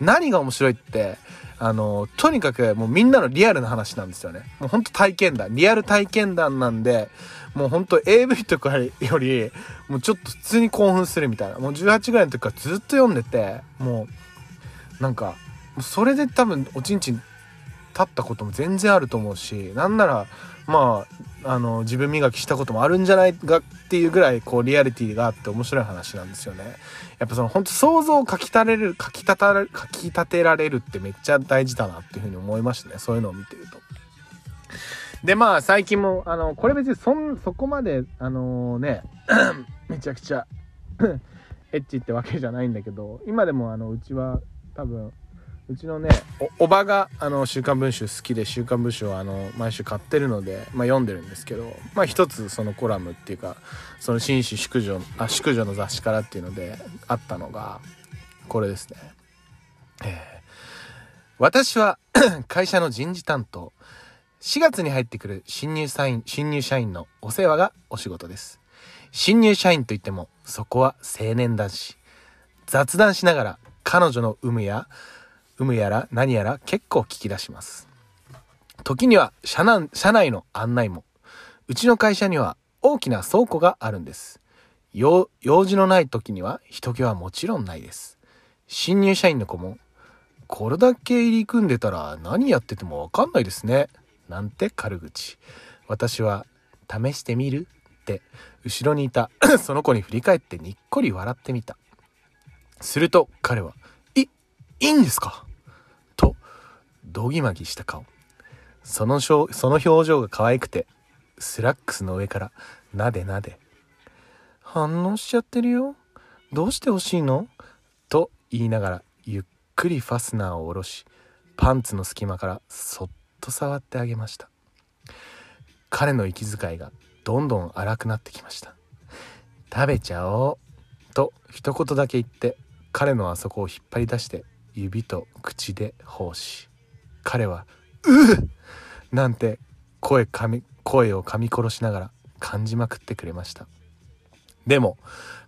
[0.00, 1.18] 何が面白いって、
[1.58, 4.42] あの、とにかくもうみんなのリアルな話なんですよね。
[4.60, 5.54] もうほんと体験談。
[5.54, 7.08] リアル体験談なんで、
[7.54, 9.50] もうほんと AV とかより、
[9.88, 11.58] もうちょっと普通に興奮するみたいな。
[11.58, 14.06] もう18ぐらいの時からずっと読んでて、も
[15.00, 15.34] う、なんか、
[15.80, 17.22] それで多分おちんちん
[17.98, 20.26] 立ったことも全然あると思うしなんなら
[20.66, 21.06] ま
[21.44, 26.64] ああの自分磨きしたこともあるんじゃないかっていうぐらいこうリアリティがあって面白い話なんですよね。
[27.18, 33.78] やっぱその本当想像をかき立てれるかき立たかき立てられるってめっちゃ大事だなっていうふうに思いましたねそういうのを見てると。
[35.24, 39.02] でまあ最近もあのこれ別にそんそこまであのね
[39.88, 40.46] めちゃくちゃ
[41.72, 44.40] エッチってわけじゃないんだけど今でもあのうちは
[44.74, 45.12] 多分
[45.68, 46.10] うちのね
[46.60, 53.56] おばがあの週刊文春好きで週刊文春をあの毎週買ってるので、まあ、読んでるんですけどまあ一つそのコラムっていうか
[53.98, 57.80] その紳士淑女あ淑女の雑誌からっていうのであったのが
[58.48, 58.96] これですね。
[60.04, 60.12] えー、
[61.38, 61.98] 私は
[62.46, 63.72] 会社の人事担当
[64.40, 68.60] 4月に入ってくる新入社員新入社員のお世話がお仕事です。
[69.10, 71.96] 新入社員といってもそこは青年男子
[72.66, 74.86] 雑談しながら彼女の有無や
[75.58, 77.88] 有無やら何やら結構聞き出します。
[78.84, 81.04] 時には社内社内の案内も。
[81.68, 84.40] うちの会社には大きな倉庫があるんです。
[84.92, 88.18] 用事のない時には人気はもちろんないです。
[88.66, 89.78] 新入社員の子も、
[90.46, 93.88] これだけ入り組んでたら何やっててもわかんないですね。
[94.28, 95.38] なんて軽口。
[95.88, 96.46] 私は、
[96.90, 97.66] 試してみる？
[98.02, 98.22] って、
[98.64, 101.76] 後ろにいた その子に振り返ってにっこり笑ってみた。
[102.80, 103.74] すると彼は、
[104.80, 105.44] い、いんですか？
[106.16, 106.36] と
[107.04, 108.04] どぎまぎした顔。
[108.82, 110.86] そのその表情が可愛くて、
[111.38, 112.52] スラックスの上から
[112.94, 113.58] なでなで。
[114.60, 115.96] 反応しちゃってるよ。
[116.52, 117.48] どうしてほしいの？
[118.08, 119.42] と言いながらゆっ
[119.74, 121.04] くりファスナーを下ろし、
[121.56, 123.08] パンツの隙間からそっ
[123.40, 124.48] と触ってあげました。
[125.88, 126.92] 彼の息遣いが
[127.24, 128.74] どんどん荒くなってきました。
[129.72, 130.58] 食べちゃお
[131.10, 131.14] う。
[131.14, 132.56] と一言だけ言って
[132.92, 134.44] 彼のあそこを引っ張り出して
[134.76, 136.68] 指と口で奉仕。
[137.26, 137.66] 彼は
[138.06, 138.50] 「うう!」
[139.10, 139.58] なんて
[140.00, 143.66] 声噛み声を噛み殺しながら感じまくってくれました
[144.66, 144.96] でも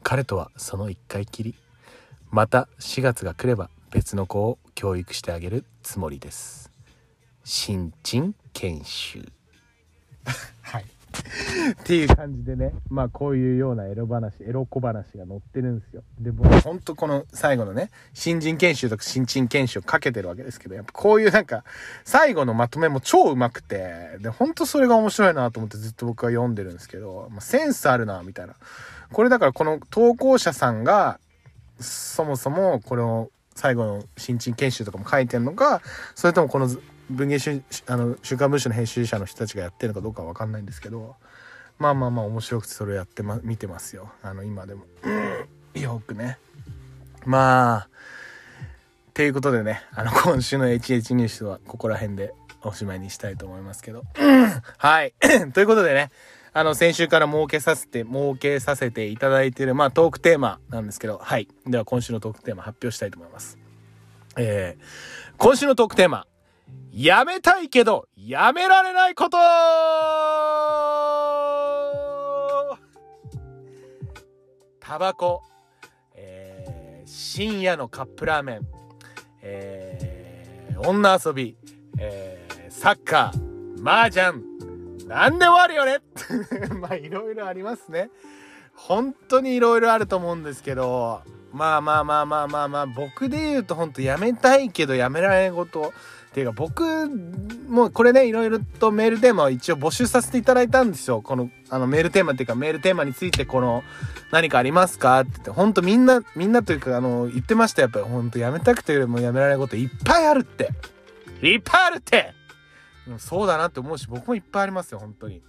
[0.02, 1.54] 彼とはその一回きり
[2.30, 6.72] また4月が来れば別の子を教育してあげるつもりです
[7.44, 9.24] 新陳研修
[10.62, 16.02] はいっていう感じでね、まあこういうようなエロ話、エロ小話が載ってるんですよ。
[16.18, 21.64] で、僕ほんとこの最後のね、新人研修とか新陳研修をかけてるわけですけど、やっぱこういうなんか、
[22.04, 28.54] 最後のまとめも超うまくて、で、ほんとそれが面白いなと思ってずっと僕は読んでるんですけど、まあ、センスあるな、みたいな。
[29.12, 31.18] これだからこの投稿者さんが、
[31.80, 35.80] そもそもこの最後の新陳研修とかも書いてんのか、
[36.14, 36.68] それともこの
[37.10, 41.16] 文芸週あの週刊文春の編集者の人たちがやってるのかどうかわかんないんですけど
[41.78, 44.10] まあまあまあ面白くてそれやってま見てますよ。
[44.22, 44.84] あの今でも、
[45.74, 46.38] うん、よくね。
[47.24, 47.88] まあ
[49.10, 54.04] っていうことでねあの今週の HH ニュースはここら辺でおしまいにしたいと思いますけど。
[54.78, 55.14] はい。
[55.54, 56.10] ということでね
[56.58, 61.46] あの、先週から設けさせて、設けさせていただいている、まあ、トークテーマなんですけど、はい。
[61.66, 63.58] では、今週のトークテーマ発表したいと思います。
[64.36, 66.26] えー、今週のトークテーマ、
[66.92, 69.36] やめたいけど、やめられないこと。
[74.80, 75.42] タバコ、
[76.14, 78.60] えー、深夜のカップラーメン、
[79.42, 81.56] えー、女遊び、
[81.98, 84.42] えー、サッカー、麻雀、
[85.06, 85.98] なんでもあるよね。
[86.80, 88.10] まあ、いろいろありますね。
[88.74, 95.92] 本当にいろいろあると思うんですけど、まあまあまあまあまあまあ、僕で言うと本当やめたいけどやめられないこと、っ
[96.38, 97.08] ていうか僕
[97.68, 101.20] もこれねいろいろとメールテーマを一応募集させていただいたんですよ。
[101.20, 103.82] このあのメールテーマっていうかメールテーマについてこの
[104.30, 105.20] 何かありますか？
[105.20, 110.70] って言って本当みんなみんなというかあの言ってましたやっぱり本当やめたくてよりもやめられないこといっぱいあるって。
[111.42, 112.32] いっぱいあるって。
[113.18, 115.42] そうだなって思うし僕もいっぱいありますよ本当に。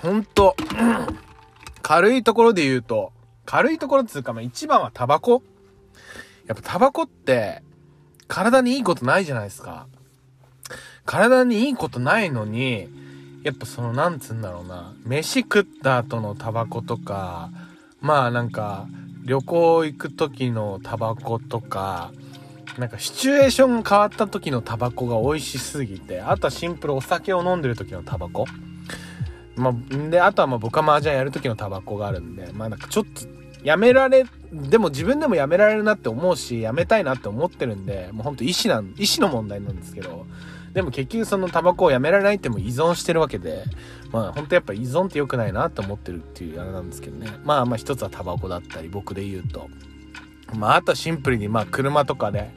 [0.00, 0.54] 本当
[1.82, 3.12] 軽いところで言うと
[3.44, 5.42] 軽いところっつうかまあ一番はタバコ。
[6.46, 7.62] やっぱタバコって
[8.32, 9.86] 体にいいことないじゃないですか。
[11.04, 12.88] 体にいいことないのに、
[13.42, 17.50] やっぱその、なんつうんだろうな、飯食った後のタバコとか、
[18.00, 18.86] まあなんか、
[19.26, 22.10] 旅行行く時のタバコとか、
[22.78, 28.46] なんかシチュエーションが変わった時のタバコが美味しすぎて、あとはシンプルお酒を飲んでる時のタバコ。
[29.56, 40.26] まあ、で、あとはまあ僕は麻雀やる時のタバコがあるんで、まあなんかちょっとやめられ、でも自分でもやめられるなって思うし、やめたいなって思ってるんで、もうほんと意思なん、意思の問題なんですけど、
[40.74, 43.64] でも結局そのタバコをやめられないっても依存してるわけで、
[44.10, 47.28] まあ本当やっぱ依存って良くないなって思ってるっていうあれなんですけどね。
[47.44, 49.68] まあまあ一つはタバコだったり、僕で言うと。
[50.56, 52.50] まああとはシンプルにまあ車とかで、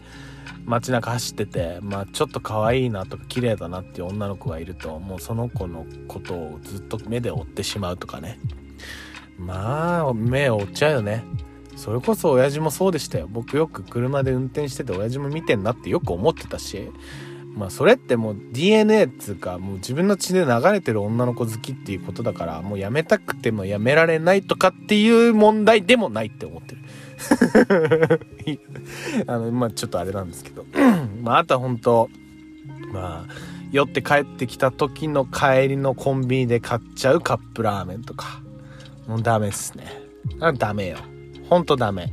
[0.65, 8.39] 街中走ってて、まあちょっと可愛いなとか綺麗だなっていう女の子がいると、もうその子のことをずっと目で追ってしまうとかね。
[9.37, 11.23] まあ、目を追っちゃうよね。
[11.75, 13.27] それこそ親父もそうでしたよ。
[13.29, 16.89] 僕よく車で運転してて親父も見てんなってよく思ってたし、
[17.55, 26.81] まあそれってもう DNA っつうかもう自分の血で流れてる女の子好きっていうことだからもうやめたくてもやめられないとかっていう問題でもないって思ってる。
[29.27, 30.65] あの、まあちょっとあれなんですけど。
[31.21, 32.09] まああとは本当
[32.93, 33.33] まあ
[33.71, 38.44] 酔って帰ってきた時の帰りのコンビニで買っちゃうカップラーメンとか。
[39.07, 39.85] もうダメっすね。
[40.39, 40.97] あダメよ。
[41.49, 42.11] ほんとダメ。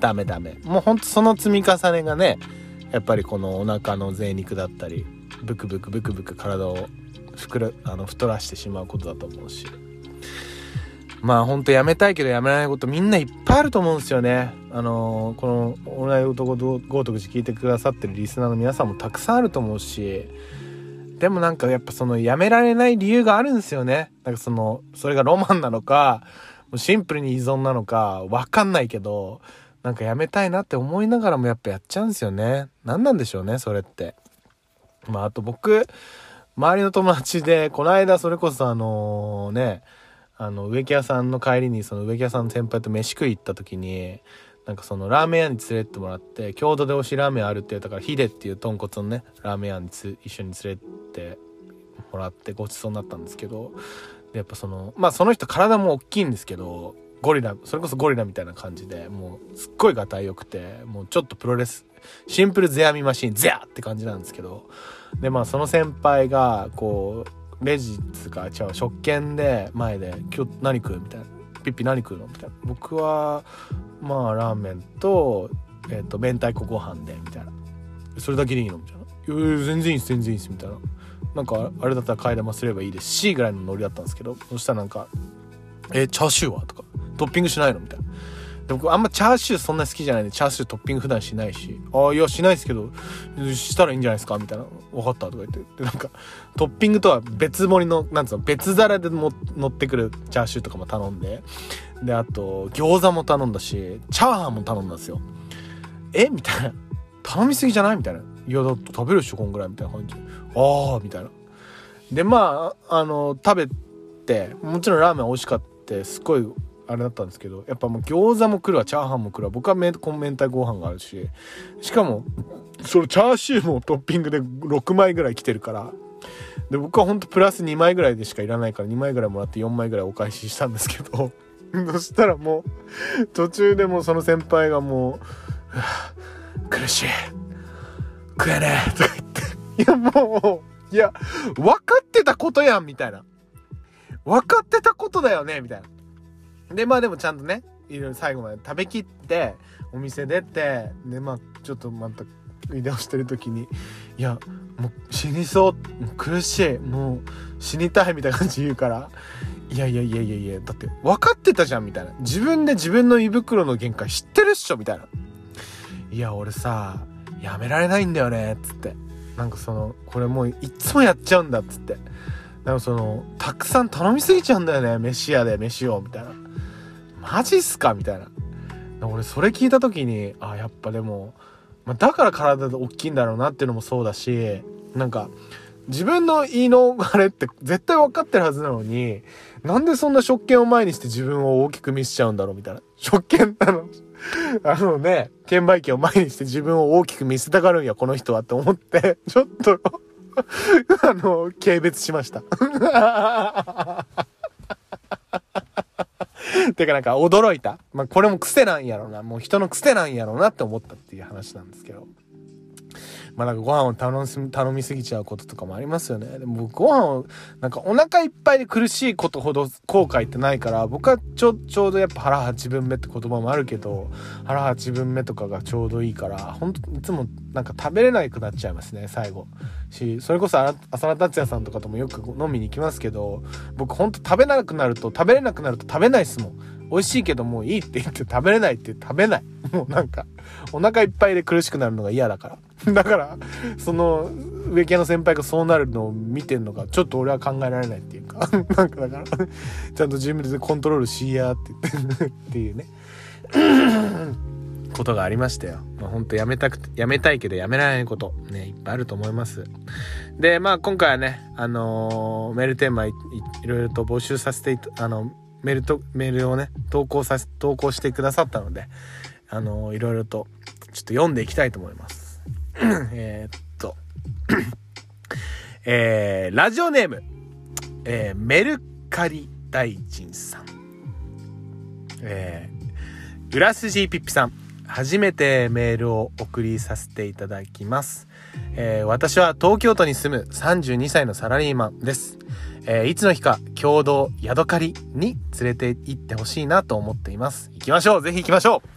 [0.00, 0.58] ダメダメ。
[0.64, 2.38] もうほんとその積み重ねがね、
[2.92, 5.04] やっぱりこのお腹の贅肉だったり
[5.42, 6.88] ブクブクブクブク体を
[7.36, 9.66] 膨らあの太らしてしまうことだと思うし
[11.20, 20.28] まあほんとやめたいけどやめられないことみんないっぱいあると思うんですよねあのー、この「オンライン男豪徳寺」聞いてくださってるリスナーの皆さんもたくさんあると思うし
[21.18, 26.22] でもなんかやっぱそのやめられない理由があるんですよねなんかそのそれがロマンなのか
[26.76, 29.40] シンプルに依存なのかわかんないけど
[29.82, 32.68] なんかやめたいなって思いながらもやっぱやっちゃうんですよね。
[32.84, 34.16] 何なんでしょうね、それって。
[35.08, 35.86] まあ、あと僕、
[36.56, 39.82] 周りの友達で、この間それこそあのね、
[40.36, 44.20] あの、植木屋さんの帰りに、その植木屋さんの先輩と飯食い行った時に、
[44.68, 50.84] なんかそのラーメン屋に連れてってもらって、郷土で推しラーメンあるって言ったから、ヒデっていう豚骨のね、ラーメン屋に一緒に連れて
[51.32, 51.38] って
[52.12, 53.72] もらってごちそうになったんですけど、
[54.34, 61.86] で、やっぱその、まあその人体も大きいんですけど、ゴリラ、それこそゴリラみたいな感じで、もうすっごいガタイ良くて、もうちょっとプロレス、
[62.26, 64.68] シンプルゼアミマシン、ゼアって感じなんですけど、
[65.18, 71.26] で、まあその先輩が、こう、レジつか、違う、食券で前で、今日何食うみたいな。
[71.64, 72.54] ピッピ何食うのみたいな。
[72.64, 73.44] 僕は、
[74.00, 75.50] まあラーメンと、
[75.90, 77.52] え、ー、と、明太子ご飯で、みたいな。
[78.18, 78.78] それだけでいいの？
[78.78, 79.04] みたいな。
[79.64, 80.76] 全然いいです、全然いいです、みたいな。
[81.34, 85.08] なんか、あれだったら替え玉すればいいですし、ぐらいのノリだったんですけど、そしたらなんか、
[85.92, 86.66] えチャーシューは？
[86.66, 86.82] とか、
[87.16, 87.80] トッピングしないの？
[87.80, 88.04] みたいな。
[88.68, 92.90] で僕あんまチャーシューそんな好きじゃないんで、チャーシュートッピング普段しないし、ああ、いや、しないですけど、
[93.54, 94.36] したらいいんじゃないですか？
[94.38, 94.64] みたいな。
[94.92, 95.58] 分かったとか言って。
[95.58, 96.10] で、なんか、
[96.54, 101.42] トッピングとは別盛りの、なんつうの、別皿でも乗ってくるチャーシューとかも頼んで、
[102.02, 105.18] で、あと、餃子も頼んだし、チャーハンも頼んだんですよ。
[106.12, 106.28] え？
[106.28, 106.74] みたいな。
[107.22, 107.96] 頼みすぎじゃない？
[107.96, 108.20] みたいな。
[108.20, 110.20] いや、だって食べるっしょ、こんぐらいみたいな感じで。
[110.54, 111.30] ああ、みたいな。
[112.12, 113.68] で、まあ、あの、食べ
[114.26, 116.04] て、もちろんラーメン美味しかった。
[116.04, 116.46] すごい
[116.88, 119.50] あれだったんですけどやっぱもう餃子も来るわチャーハンも来るわ。
[119.50, 121.28] 僕はめ明太ご飯があるし。
[121.82, 122.24] しかも
[122.82, 125.92] そのチャーシューもトッピングで6枚ぐらい来てるから。
[126.70, 131.30] で僕はほんとプラス2枚ぐらいでしかいらないから2枚ぐらいもらって4枚ぐらいお返ししたんですけど。
[131.92, 132.64] そしたらも
[133.20, 135.18] う途中でもうその先輩がも
[136.64, 137.06] う「苦しい。
[138.38, 139.42] 食えねえ」とか言って。
[139.82, 141.12] いやもういや
[141.54, 143.22] 分かってたことやんみたいな。
[144.24, 145.88] 分かってたことだよねみたいな。
[146.74, 149.54] で、まあでもちゃんとね、いろいろ最後まで食べきって、
[149.92, 152.24] お店出て、で、まあちょっとまた、
[152.74, 153.66] 移動してる時に、
[154.18, 154.38] いや、
[154.78, 157.20] もう死にそう、う苦しい、もう
[157.58, 159.08] 死にたいみたいな感じ言うから、
[159.70, 162.12] いやいやいやいやいや、だって分かってたじゃんみたいな。
[162.20, 165.06] 自分で自分の胃袋の限界知ってるっしょみたいな。
[166.10, 166.98] いや、俺さ、
[167.42, 168.94] やめられないんだよね、つって。
[169.36, 171.96] なんかその、これもういっつもやっちゃうんだっつって。
[172.64, 176.30] でもその、たくさん頼みすぎちゃうんだよね、飯屋で飯を、みたいな。
[177.30, 177.94] マジっすか？
[177.94, 178.28] みたいな。
[179.06, 181.34] 俺それ聞いた時に、あ、やっぱでも、
[181.84, 184.60] まあ、だから体で大きいんだろうなっていうのもそうだし、
[184.94, 185.28] なんか、
[185.86, 189.22] 自分の言い逃れって 絶対分かってるはずなのに、
[189.62, 192.82] なんでそんな食券を前にして自分を大きく見せちゃうんだろうみたいな。
[192.96, 193.88] 食券、あの、
[194.64, 199.78] あのね、券売機を前にして自分を大きく見せたがるんや、この人はって思って、ちょっと
[201.06, 202.42] あの、軽蔑しました。
[206.76, 207.78] てかなんか驚いた。
[207.92, 209.22] まあこれも癖なんやろな。
[209.22, 212.06] もう人の癖なんやろなって思ったっていう話なんですけど。
[213.38, 216.40] まあなんかご飯を頼み頼みすぎちゃうこととかもありますよね。
[216.40, 217.26] でもご飯を、
[217.60, 224.10] なんかお腹いっぱいで苦しいことほど後悔ってないから、僕はちょ、ちょうどやっぱ腹8分目って言葉もあるけど、
[224.44, 229.46] 腹8分目とかがちょうどいいから、本当いつもなんか食べれなくなっちゃいますね、最後。
[229.90, 233.42] し、それこそ浅田達也さんとかともよく飲みに行きますけど、
[233.76, 236.58] 僕ほんと食べなくなると、食べれなくなると食べないっすもん。
[236.90, 239.44] 美味しいけどもういいって言って食べれないって食べない。
[239.72, 240.26] もうなんか、
[240.72, 242.58] お腹いっぱいで苦しくなるのが嫌だから。
[242.92, 243.36] だから、
[243.76, 244.30] その、
[244.70, 249.24] 植木屋の先輩がそうなるのを見てんのが、ちょっと俺は考えられないっていうか、 なんかだから、
[249.94, 252.86] ちゃんと自分でコントロールしやって言ってっていうね。
[254.92, 255.80] ことがありましたよ。
[256.00, 259.64] まあ、ほんとやめたくて、やめたいけどやめられないこと、ね、いっぱいあると思います。
[260.38, 263.12] で、まあ今回はね、あのー、メールテーマい
[263.64, 265.32] ろいろと募集させてあの、
[265.62, 268.88] メールと、メールをね、投稿させ、投稿してくださったので、
[269.48, 270.46] あのー、いろいろと、
[270.92, 272.42] ちょっと読んでいきたいと思います。
[273.12, 273.96] えっと、
[275.84, 277.22] えー、ラジオネーム、
[278.04, 278.80] えー、メル
[279.10, 280.64] カリ大臣さん。
[282.20, 284.67] えー、浦筋ピッピさん。
[284.88, 288.26] 初めてメールを送りさせていただきます。
[288.74, 292.38] えー、私は東京都に住む32歳のサラリーマンです。
[292.86, 297.70] えー、いつの日か共同宿借りに連れて行ってほしいなと思っています。
[297.74, 298.88] 行きましょうぜひ行きましょう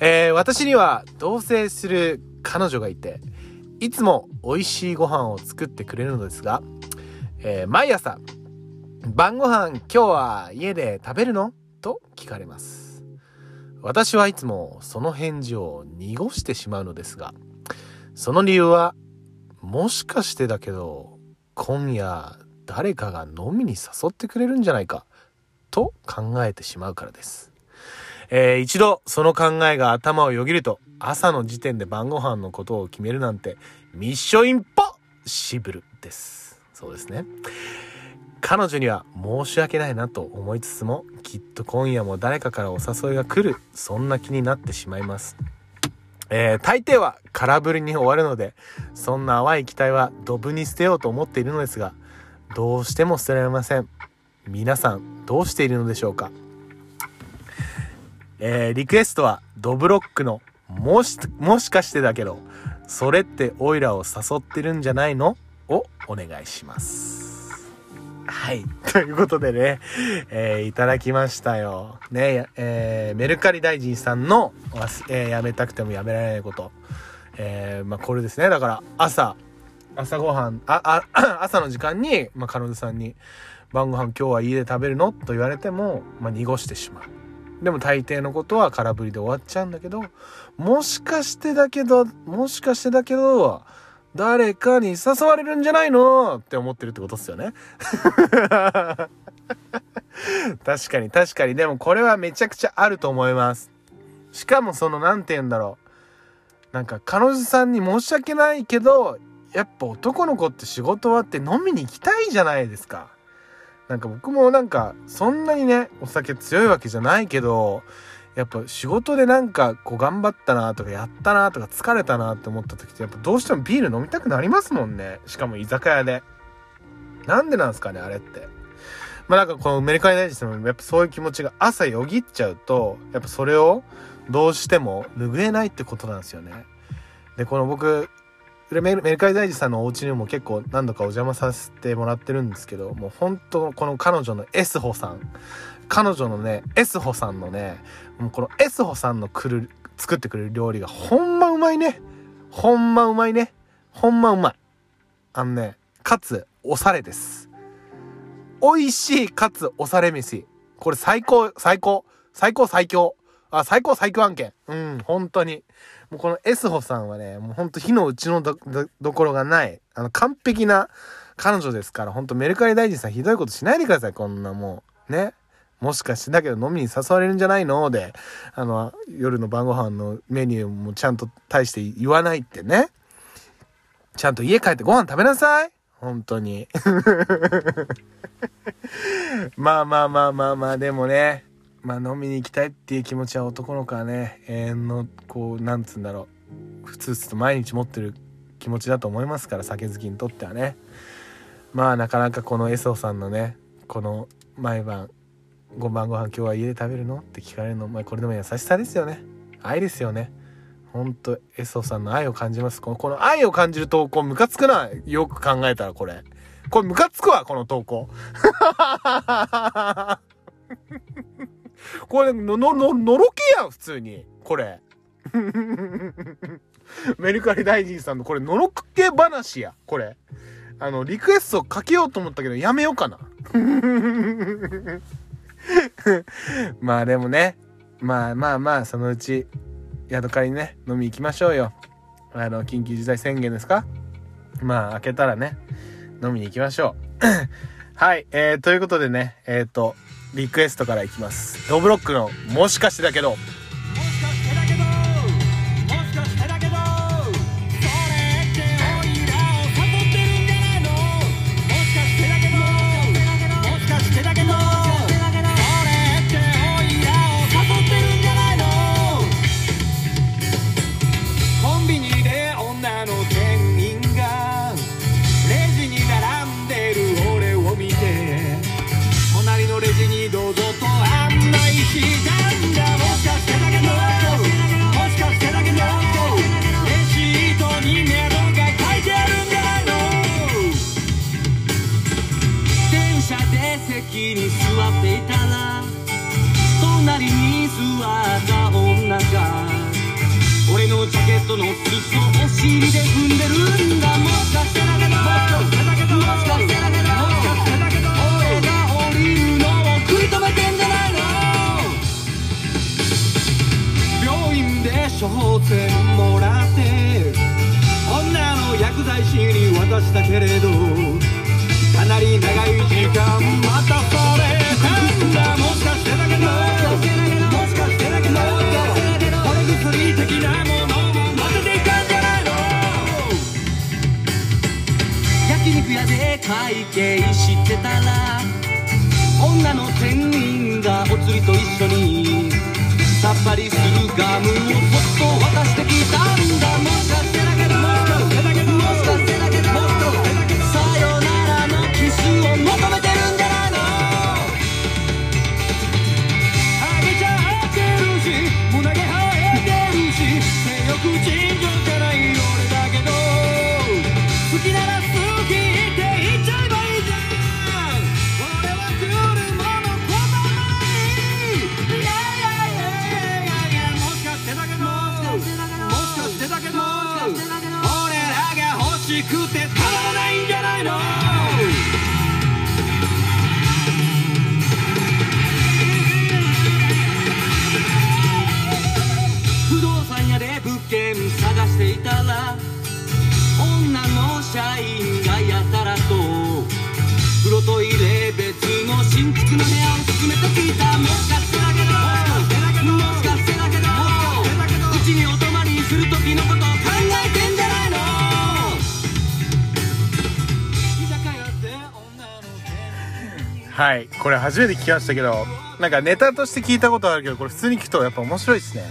[0.00, 3.20] えー、私には同棲する彼女がいて、
[3.80, 6.62] いつも美味しいご飯を作ってくれるのですが、
[7.40, 8.18] え毎朝、
[9.14, 11.52] 晩ご飯今日は家で食べるの？
[11.80, 12.77] と聞かれます。
[13.82, 17.32] 私はいつもその返事を濁してしまうのですが、
[18.14, 18.94] その理由は、
[19.60, 21.18] もしかしてだけど、
[21.54, 25.06] 今夜誰かが飲みに誘ってくれるんじゃないか、
[25.70, 27.52] と考えてしまうからです。
[28.30, 33.56] えー、一度その考えが頭をよぎると、朝の時点で晩ご飯のことを決めるなんて、
[33.94, 34.94] ミッションインポッ
[35.26, 36.60] シブルです。
[36.74, 37.24] そうですね。
[38.40, 45.36] 彼女には申し訳ないなと思いつつもきっと今夜も誰かからお誘いが来るそんな気になってしまいます。
[46.30, 48.54] えー、大抵は空振りに終わるので
[48.94, 51.94] そんな淡い期待はドブに捨てようと思っているのですが
[52.54, 53.88] どうしても捨てられません。
[54.46, 56.30] 皆さんどうしているのでしょうか？
[58.40, 62.38] えー、リクエストはドブロックのもしもしかしてだけど
[62.86, 65.36] それってオイラを誘ってるんじゃないの？
[65.68, 67.27] をお願いします。
[68.30, 68.64] はい。
[68.92, 69.80] ということでね、
[70.30, 71.98] えー、いただきましたよ。
[72.10, 74.52] ね、えー、メルカリ大臣さんの、
[75.08, 76.70] えー、やめたくてもやめられないこと。
[77.38, 78.50] えー、まあ、これですね。
[78.50, 79.34] だから、朝、
[79.96, 83.16] 朝ごはん、あ、あ、 朝の時間に、まあ、彼女さんに、
[83.72, 85.12] 晩ご飯今日は家で食べるの？
[85.12, 87.64] と言われても、まあ、濁してしまう。
[87.64, 90.04] でも大抵のことは空振りで終わっちゃうんだけど、
[90.56, 93.62] もしかしてだけど、もしかしてだけど、
[94.14, 96.38] 誰かに誘われるんじゃないの？
[96.38, 97.52] って思ってるってことっすよね。
[100.64, 101.54] 確かに確かに。
[101.54, 103.70] でもこれはめちゃくちゃあると思います。
[104.32, 105.88] しかもその、なんて言うんだろう。
[106.72, 109.18] なんか彼女さんに申し訳ないけど、
[109.52, 113.08] やっぱ男の子って仕事終わって飲みに行きたいじゃないですか。
[113.88, 117.82] なんか僕もなんかそんなにね、お酒強いわけじゃないけど、
[118.38, 125.18] やっぱ仕事でなんかこう頑張ったなとかやったなとか疲れたなって思った時ってやっぱどうしてもビール飲みたくなりますもんね。
[125.26, 126.22] しかも居酒屋で。
[127.26, 128.46] なんでなんすかね、あれって。
[129.26, 133.82] まあなんかこのメリカリ大臣もやっぱそういう気持ちが朝よぎっちゃうと、やっぱそれを
[134.30, 136.64] どうしても拭えないってことなんですよね。
[137.36, 138.08] で、この僕、
[138.70, 145.18] メルカリ大臣さんのお家にも結構何度かお邪魔させてもらってるんですけど、もう本当この彼女のエスホさん。
[145.88, 147.78] 彼女のね、エスホさんのね、
[148.18, 152.00] もうこのエスホさんの来る、作ってくれる料理がほんまうまいね。
[152.50, 153.52] ほんまうまいね。
[153.90, 154.54] ほんまうまい。
[155.32, 157.48] あのね、かつ、おされです。
[158.60, 160.46] 美味しいかつおされ飯。
[160.78, 163.16] これ最高、最高、最高最強。
[163.50, 164.52] あ、最高最強案件。
[164.66, 165.64] うん、本当に。
[166.10, 168.56] もうこのエスホさんはね、もうほんと火の打ちのど、
[169.00, 170.88] どころがない、あの、完璧な
[171.36, 175.12] 彼女ですから、ほんとメルカリ大臣さんひどいことしないでください、こんなもう。
[175.12, 175.34] ね。
[175.80, 177.90] もしかしてだけど飲みに誘われるんじゃないの？
[177.90, 178.12] で、
[178.54, 182.88] あの、夜の晩ご飯のメニューもちゃんと大して言わないってね。
[184.16, 185.70] ちゃんと家帰ってご飯食べなさい
[186.00, 186.66] 本当に。
[189.56, 191.44] まあまあまあまあまあ、でもね、
[191.82, 196.26] まあ飲みに行きたいっていう気持ちは男の子はね、永遠の、こう、なんつうんだろ
[196.84, 198.14] う、ふつふつと毎日持ってる
[198.58, 200.76] 気持ちだと思いますから、酒好きにとってはね。
[201.72, 203.56] まあなかなかこのエソさんのね、
[203.86, 204.26] この
[204.56, 205.10] 毎晩
[205.76, 207.18] ご晩ご飯今日は家で食べるの？
[207.18, 209.22] って聞かれるの、まあ、これでも優しさですよね。
[209.62, 210.32] 愛ですよね。
[210.92, 212.80] ほんとエソさんの愛を感じます。
[212.80, 214.88] このこの愛を感じる投稿ムカつくな。
[215.06, 216.24] よく考えたらこれ。
[216.70, 218.08] これムカつくわこの投稿。
[222.08, 224.26] これののののろけやん普通に。
[224.42, 224.80] これ。
[227.18, 229.74] メルカリ大臣さんのこれのろけ話や。
[229.86, 230.16] これ。
[230.80, 233.18] あのリクエストかけようと思ったけどやめようかな。
[236.80, 237.56] まあでもね、
[238.00, 239.46] まあまあまあ、そのうち、
[240.10, 241.72] 宿借りね、飲み行きましょうよ。
[242.32, 243.84] あの、緊急事態宣言ですか？
[244.62, 245.56] まあ、開けたらね、
[246.22, 247.26] 飲みに行きましょう。
[247.94, 249.96] はい、えー、ということでね、えっ、ー、と、
[250.34, 251.68] リクエストからいきます。
[251.68, 253.36] ドブロックの、もしかしてだけど
[343.58, 345.47] りするガムをそっと渡
[413.78, 414.08] はい。
[414.20, 415.46] これ初めて聞きましたけど
[415.78, 418.82] なんかネタとして聞いたことあるけどこれ普通に聞くとやっぱ面白いですね。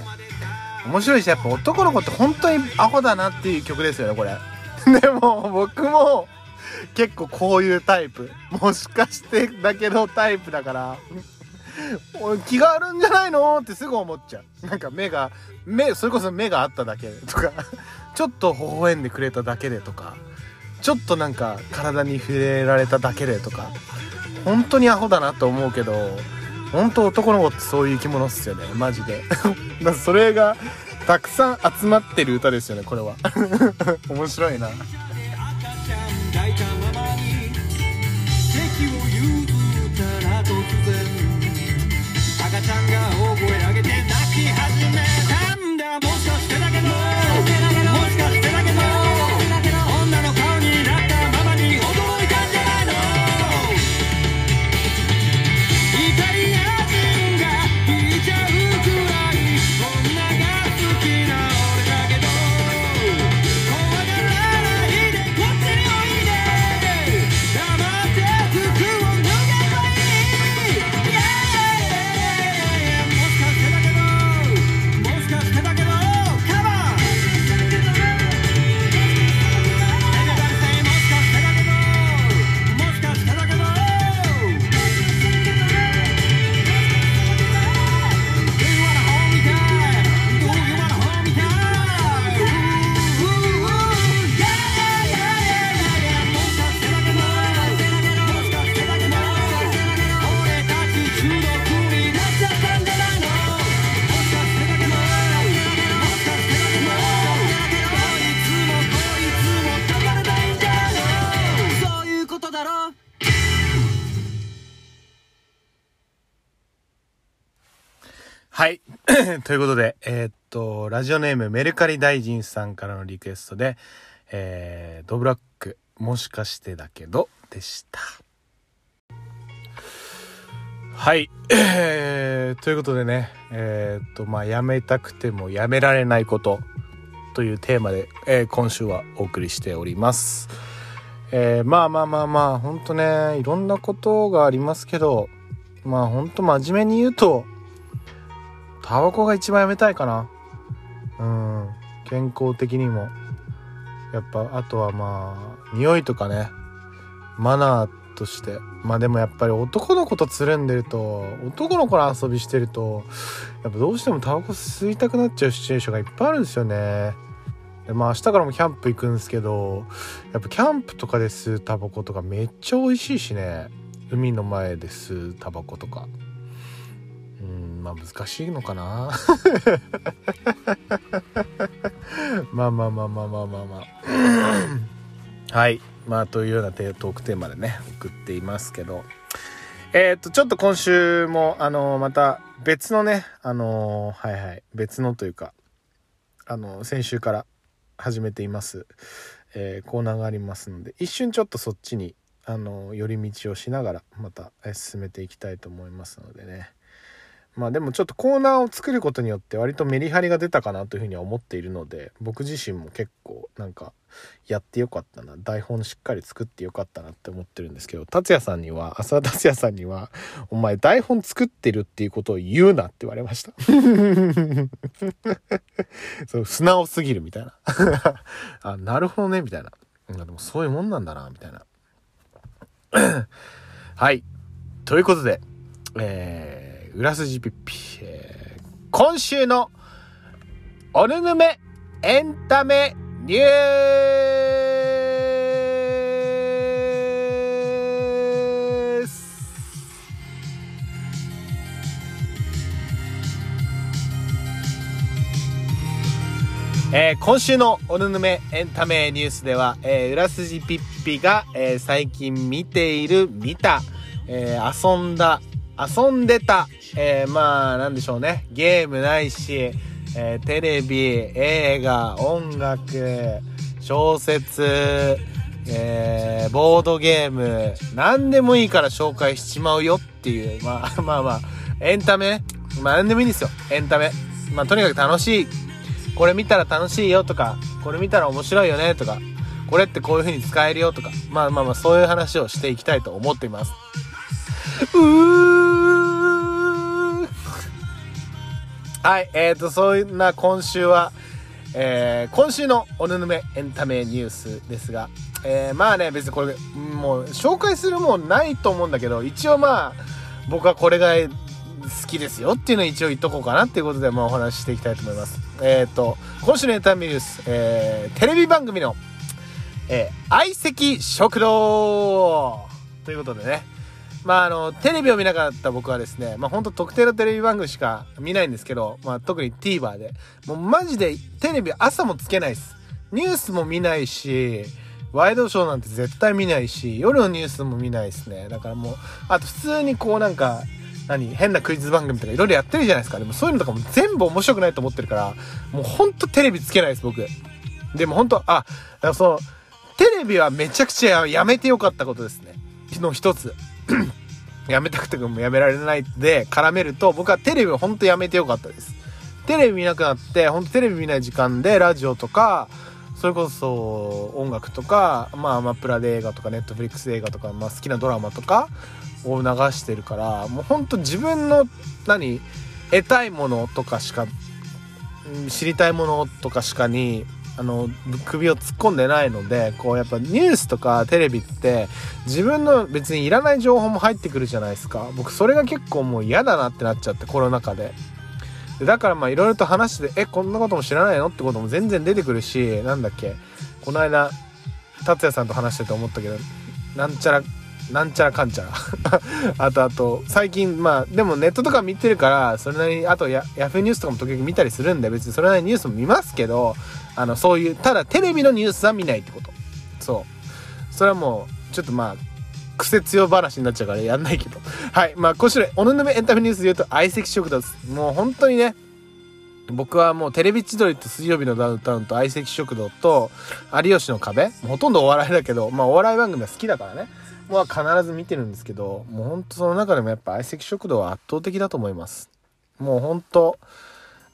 [0.85, 4.37] 面白いしやっぱ男の子って本当にアホだなっていう曲ですよねこれ。
[5.01, 6.29] でも僕も
[6.93, 8.31] 結構こういうタイプ。
[8.49, 10.95] もしかしてだけどタイプだから
[12.47, 14.67] 気があるんじゃないのってすぐ思っちゃう。
[14.67, 15.31] なんか目が
[15.65, 17.51] 目それこそ目があっただけとか。
[18.15, 20.15] ちょっと微笑んでくれただけでとか。
[20.81, 23.69] ちょっとなんか体に触れられただけでとか。
[24.45, 25.93] 本当にアホだなと思うけど
[26.71, 28.65] 本当男の子ってそういう生き物っすよね。
[28.75, 29.23] マジで。
[29.81, 30.55] だそれが
[31.05, 33.15] たくさん集まってる歌ですよねこれは。
[34.09, 34.67] 面白いな。
[34.67, 37.21] 赤ちゃん抱いたままに
[38.51, 40.47] 席を譲ったら突
[40.85, 40.95] 然
[42.47, 43.26] 赤ちゃんが
[119.43, 123.77] ということで、えーっと、ラジオネームメルカリ大臣さんからのリクエストで、
[124.31, 127.99] えー、ドブラック、もしかしてだけど、でした。
[130.95, 131.29] はい。
[131.49, 136.59] えー、ということでね、えーっと、まあ、やめたくてもやめられないこと
[137.35, 140.49] というテーマで、えー今週はお送りしております。
[141.31, 145.29] えーまあまあまあまあ、ほんとね、いろんなことがありますけど、
[145.85, 147.45] まあほんと真面目に言うと、
[148.87, 150.29] タバコが一番やめたいかな。
[151.19, 151.69] うん。
[152.05, 153.09] 健康的にも。
[154.13, 156.47] やっぱあとはまあ匂いとかね。
[157.37, 158.59] マナーとして。
[158.83, 163.03] まあでもやっぱり男の子とつるんでると男の子の遊びしてると
[163.63, 167.13] やっぱどうしてもタバコ吸いたくなっちゃうシチュエーションがいっぱいあるんですよね。
[167.87, 169.85] でまあ明日からもキャンプ行くんですけど
[170.31, 173.67] やっぱキャンプとかで吸うタバコとかめっちゃ美味しいしね。
[174.09, 176.07] 海の前で吸うタバコとか。
[177.87, 179.11] まあ難しいのかな。
[182.51, 183.83] まあまあまあまあまあまあま
[185.53, 185.57] あ。
[185.57, 185.79] はい。
[186.05, 189.05] まあというようなトークテーマでね送っていますけど。
[189.93, 194.63] えっ、とちょっと今週もあのまた別のねあのはいはい。
[194.73, 195.53] 別のというか
[196.45, 197.45] あの先週から
[197.97, 198.85] 始めています、
[199.55, 202.15] えーコーナーがありますので一瞬ちょっとそっちに
[202.45, 206.76] あの寄り道をしながらまた進めていきたいと思いますのでね。
[207.57, 213.93] まあでもちょっとコーナーを作ることによって割とメリハリが出たかなというふうには思っているので僕自身も結構なんか
[214.47, 220.11] やってよかったな台本しっかり作ってよかったなって思ってるんですけど達也さんには浅田達也さんには
[220.51, 223.53] 「お前台本作ってるっていうことを言うな」って言われました。
[226.27, 227.53] そう素直すぎるみたいな。
[228.61, 229.71] あなるほどねみたいな。
[230.09, 231.65] うんでもそういうもんなんだなみたいな。
[233.95, 234.23] はい。
[234.85, 235.41] ということで
[235.99, 236.56] えー、
[236.97, 238.63] 裏筋ピッピ、えー。
[238.89, 239.69] 今週の
[240.95, 241.59] おぬぬめ
[242.01, 243.45] エンタメニュー
[249.05, 249.27] ス。
[256.91, 263.81] えー今週のおぬぬめエンタメニュースでは、えー、裏筋ピッピが、えー最近見ている、見た、
[264.25, 265.39] えー遊んだ、
[265.79, 268.45] 遊んでた、えーまあ、なんでしょうね。
[268.51, 269.71] ゲームないし、
[270.15, 270.97] えーテレビ、
[271.35, 273.39] 映画、音楽、
[273.81, 275.17] 小説、
[275.67, 281.39] えーボードゲーム、何でもいいから紹介しちまうよっていう、まあ まあまあ、
[281.79, 282.41] エンタメ？
[282.81, 283.49] まあ何でもいいんですよ。
[283.69, 284.11] エンタメ。
[284.53, 285.47] まあとにかく楽しい。
[286.15, 289.19] これ見たら楽しいよとか、これ見たら面白いよねとか、
[289.69, 293.71] これってこういう風に使えるよとか、まあまあまあそういう話をしていきたいと思っています。
[294.93, 294.97] う
[299.01, 301.11] はい、えーと、そんな今週は、
[301.73, 305.09] えー今週のおぬぬめエンタメニュースですが、
[305.43, 309.93] えーまあね、別にこれ、もう紹介するもんないと思うんだけど、一応まあ、
[310.49, 311.29] 僕はこれが好
[312.07, 315.39] きですよっていうのを一応言っとこうかなっていうことで、まあお話ししていきたいと思います。
[315.61, 318.95] えっ、と、今週のエンタメニュース、えーテレビ番組の、
[319.89, 322.67] えー相席食堂
[323.05, 323.63] ということでね、
[324.27, 330.11] まああの、テレビを見なかった僕はですね、まあ本当特定のテレビ番組しか見ないんですけど、まあ特に TVer で、
[330.45, 332.75] もうマジでテレビ朝もつけないです。
[333.13, 334.65] ニュースも見ないし、
[335.13, 338.49] ワイドショーなんて絶対見ないし、夜のニュースも見ないですね。
[338.49, 338.95] だからもう、
[339.29, 340.61] あと普通にこうなんか、
[341.07, 343.19] 何変なクイズ番組とかいろいろやってるじゃないですか。
[343.19, 345.33] でもそういうのとかも全部面白くないと思ってるから、
[345.71, 347.25] もうほんとテレビつけないです、僕。
[347.95, 348.65] でも本当あ、だか
[349.03, 349.39] らその、
[349.95, 352.57] テレビはめちゃくちゃやめてよかったことですね。
[352.99, 353.53] の一つ。
[354.67, 358.93] やめたくてもやめられないで絡めると、僕はテレビをほんとやめてよかったです。
[359.45, 362.67] テレビ見なくなって、ほんとテレビ見ない時間でラジオとか、
[363.15, 368.69] それこそ音楽とか、まあアマプラで映画とかネットフリックス映画とか、まあ好きなドラマとか
[369.23, 371.63] を流してるから、もうほんと自分の、
[372.05, 372.41] 何、
[372.91, 374.27] 得たいものとかしか、
[375.49, 377.25] 知りたいものとかしかに、
[377.57, 377.89] あの、
[378.25, 381.87] 首を突っ込んでないので、こうやっぱニュースとかテレビって
[382.27, 385.07] 自分の別にいらない情報も入ってくるじゃないですか。
[385.15, 387.93] 僕それが結構もう嫌だなってなっちゃって、コロナ禍で。
[388.81, 391.27] だからまあいろいろと話して、え、こんなことも知らないの？
[391.27, 393.35] ってことも全然出てくるし、なんだっけ、
[393.83, 394.29] この間、
[395.03, 396.35] 達也さんと話してて思ったけど、
[396.95, 397.41] なんちゃら、
[397.91, 398.71] なんちゃらかんちゃら。
[399.57, 406.75] あとあと、最近、まあ、でもネットとか見てるから、それなりに、あとヤヤフーニュースとかも時々見たりするんで、別にそれなりにニュースも見ますけど、
[407.17, 409.51] あの、そういう、ただテレビのニュースは見ないってこと。
[409.99, 410.25] そ
[410.91, 410.93] う。
[410.93, 412.15] それはもう、ちょっとまあ、
[412.77, 414.59] 癖強話になっちゃうからやんないけど。
[414.93, 415.13] はい。
[415.17, 417.75] まあ、今週のおぬぬめエンタメニュースで言うと、相席食堂です。
[417.91, 418.75] もう本当にね、
[419.71, 423.29] 僕はもうテレビ千鳥と水曜日のダウンタウンと相席食堂と
[423.73, 427.09] 有吉の壁ほとんどお笑いだけど、まあお笑い番組は好きだからね。
[427.49, 432.29] もう必ず見てるんですけど、もうほんとその中でもやっぱ相席食堂は圧倒的だと思います。
[432.79, 433.57] もうほんと、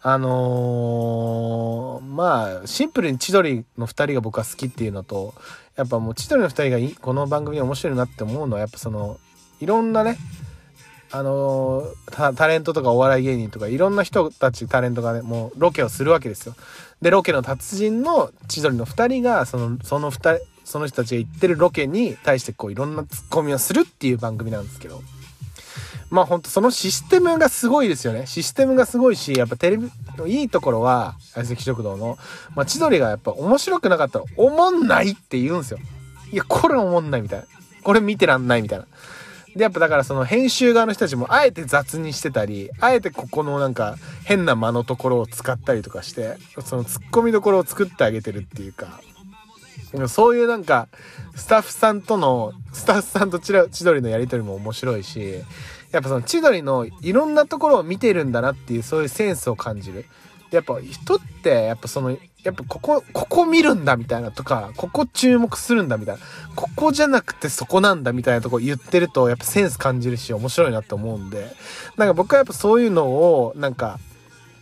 [0.05, 5.33] あのーまあ、シンプルに千鳥の二人が僕は好きっていうのと、
[5.77, 9.17] やっぱもう千鳥の二人がこの番組面白いなって思うのは、やっぱその、
[9.61, 10.17] いろんなね、
[11.11, 16.55] あのータレントとかお笑い芸人とかいろんな人たちタレントがねもうロケをするわけですよ。
[17.03, 25.01] でロケの達人の千鳥の2人がそのその2人その人たちが行ってるロケに対してこういろんなツッコミをするっていう番組なんですけど。
[26.13, 28.27] まあほんとそのシステムがすごいですよね。
[28.27, 32.19] システムがすごいしやっぱテレビのいいところは相席食堂の、
[32.55, 35.79] まあ、千鳥がやっぱ面白くなかったらおもんないって言うんですよ。
[36.31, 37.45] いやこれおもんないみたいな。
[37.83, 38.85] これ見てらんないみたいな。
[39.55, 49.01] で、やっぱだからその編集側の人たちもあえて雑にしてたり、あえてここのなんか変な間のところを使ったりとかして、その突っ込みどころを作ってあげてるっていうか、
[50.07, 50.87] そういうなんか、
[51.35, 55.35] スタッフさんとの、スタッフさんと千鳥のやりとりも面白いし、
[55.93, 60.05] やっぱその千鳥のいろんなところを見てるんだなっていうそういうセンスを感じる。
[60.51, 62.11] やっぱ人ってやっぱその
[62.43, 66.21] やっぱここここ見るんだみたいなとかここ注目するんだみたいな
[66.55, 71.55] ここじゃなくてそこなんだみたいなとこ言ってるとやっぱセンス感じるし面白いなと思うんで
[71.97, 73.97] なんか僕はやっぱそういうのをなんか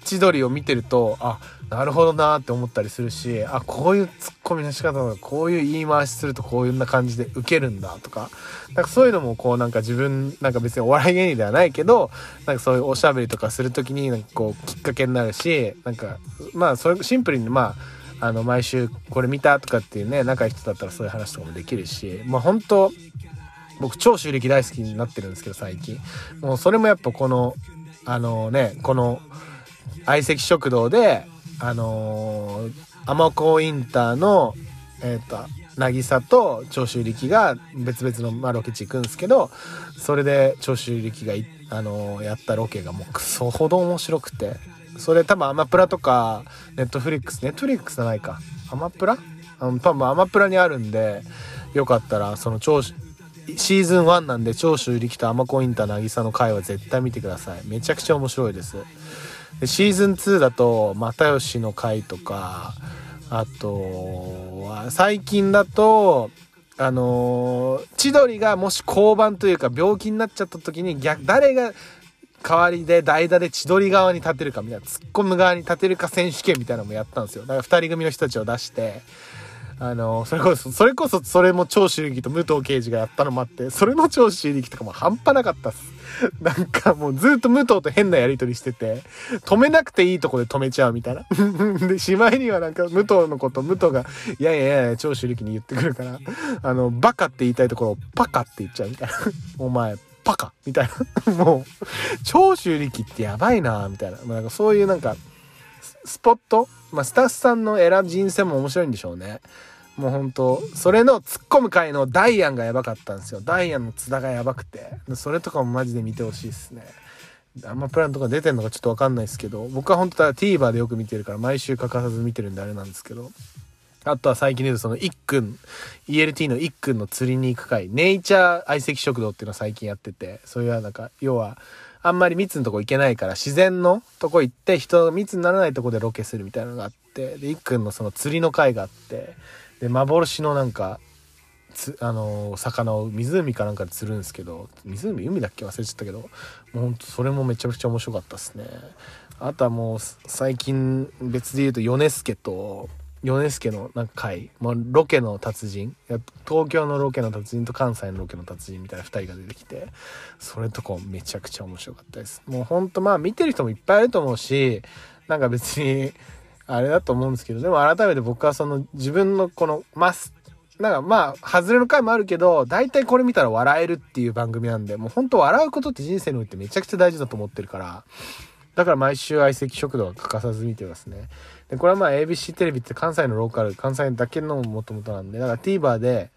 [0.05, 1.39] 千鳥を見てるとあ
[1.71, 8.29] なるほどなって思ったりするしあこういうツッコミの仕方とかこういう言い回しするとこういうな感じでウケるんだとか
[8.75, 12.11] なんかそういうのもこうなんか自分なんか別にお笑い芸人ではないけど
[12.45, 16.17] なんかそういうおしゃべりとかする時になんかこうきっかけになるしなんか
[16.53, 17.73] まあそれシンプルにま
[18.19, 22.91] ああの毎週これ見たとかっていうね仲いい人だったらそういう話とかもできるしまあ本当
[23.79, 25.97] 僕超長州力大好きになってるんですけど最近。
[26.41, 27.55] もうそれもやっぱこの
[28.05, 29.21] あのねこの
[30.05, 31.25] 相席食堂で
[31.61, 32.71] あのー、
[33.05, 34.55] 尼神インターの、
[35.03, 35.45] えっ、ー、と、
[35.77, 39.49] 渚と長州力が別々の、まあ、ロケ地行くんですけど、
[39.97, 41.33] それで長州力が
[41.77, 44.55] あのー、やったロケがもうクソほど面白くて、
[44.97, 46.43] それ多分アマプラとか、
[46.75, 48.39] ネットフリックス、ネットフリックスじゃないか。
[48.71, 49.17] アマプラ？
[49.59, 51.23] あの多分アマプラにあるんで、
[51.73, 52.93] よかったら、その長州、
[53.55, 57.61] シーズン1なんで長州力とアマコインター渚の回は絶対見てください。
[57.65, 58.77] めちゃくちゃ面白いです。
[59.65, 62.73] シーズン2だと又吉の回とか
[63.29, 66.31] あとは最近だと
[66.77, 71.73] あのー、千鳥がもし降板というか病気になっちゃった時に逆誰が
[72.43, 79.01] 代わりで代打で千鳥側に立てるかみたいな突っ込む側に立てるか選手権みたいなのもやったんですよだから2人組の人たちを出して
[79.83, 86.00] あの、それこそ、それこそ、それも長州力と武藤刑事がやったのもあって、それの長州力とかも半端なかったっす。
[86.41, 89.03] なんかもうずっと武藤と変なやりとりしてて、
[89.45, 91.25] 止めなくていいとこで止めちゃうみたいな。
[91.87, 94.05] で、しまいにはなんか武藤のこと、武藤が、
[94.39, 96.19] いやいやいや、長州力に言ってくるから、
[96.61, 99.15] あの、バカって言いたいところをパカって言っちゃうみたいな。
[99.59, 100.89] お前、パカみたい
[101.25, 101.33] な。
[101.33, 101.85] もう、
[102.23, 104.17] 長州力ってやばいなみたいな。
[104.17, 105.15] なんかそういうなんか、
[106.05, 106.67] スポット？
[106.91, 109.39] まあ、スタッフさんの選ぶ人生も面白いんでしょうね。
[109.97, 113.41] もうほんと、それの突っ込む回のダイアンがやばかったんですよ。
[113.41, 114.91] ダイアンの津田がやばくて。
[115.15, 116.83] それとかもマジで見てほしいですね。
[117.65, 123.31] アマプランとか出てんのかちょっとわかんないですけど、僕は本当は TVer でよく見てるから毎週欠かさず見てるんであれなんですけど。
[124.03, 125.59] あとは最近で言うとその一君、
[126.07, 131.59] ELT の一君の釣りに行く回、ネイチャー相席食堂っていうのを最近やってて、そういうなんか、要は、
[132.01, 139.35] あんまり密のとこ行けないから自然のとこ行って人が密にならないとこでロケするみたいなのがあって、で、一君のその釣りの回があって、
[139.81, 140.99] で幻のなんか
[141.73, 146.27] つあの魚を湖かなんかで釣るんですけど湖海だっけ忘れちゃったけども
[146.75, 148.65] うほんとそれもめちゃくちゃ面白かったですね。
[149.39, 152.89] あとはもう最近別で言うと米助と
[153.23, 155.95] 米助のなんか回、まあ、ロケの達人
[156.47, 159.87] 東京のロケの達人と関西のロケの達人みたいな2人が出てきて
[160.37, 162.43] それとかめちゃくちゃ面白かったです。
[162.45, 164.83] もうほんとまあ見てる人もいっぱいいると思うし
[165.27, 166.13] なんか別に
[166.67, 170.33] あれだと思うんですけど、でも改めて僕はその自分のこのマス、
[170.79, 178.03] なんかまあ、外れの回もあるけど、大体これ見たら笑えるっていう番組なんで、もうほんと笑うことって人生においてめちゃくちゃ大事だと思ってるから、
[178.75, 181.29] だから毎週相席食堂は欠かさず見てますね。
[181.69, 186.31] で、これはまあ ABC テレビって関西のローカル、関西だけのもともとなんで、だから TVer で、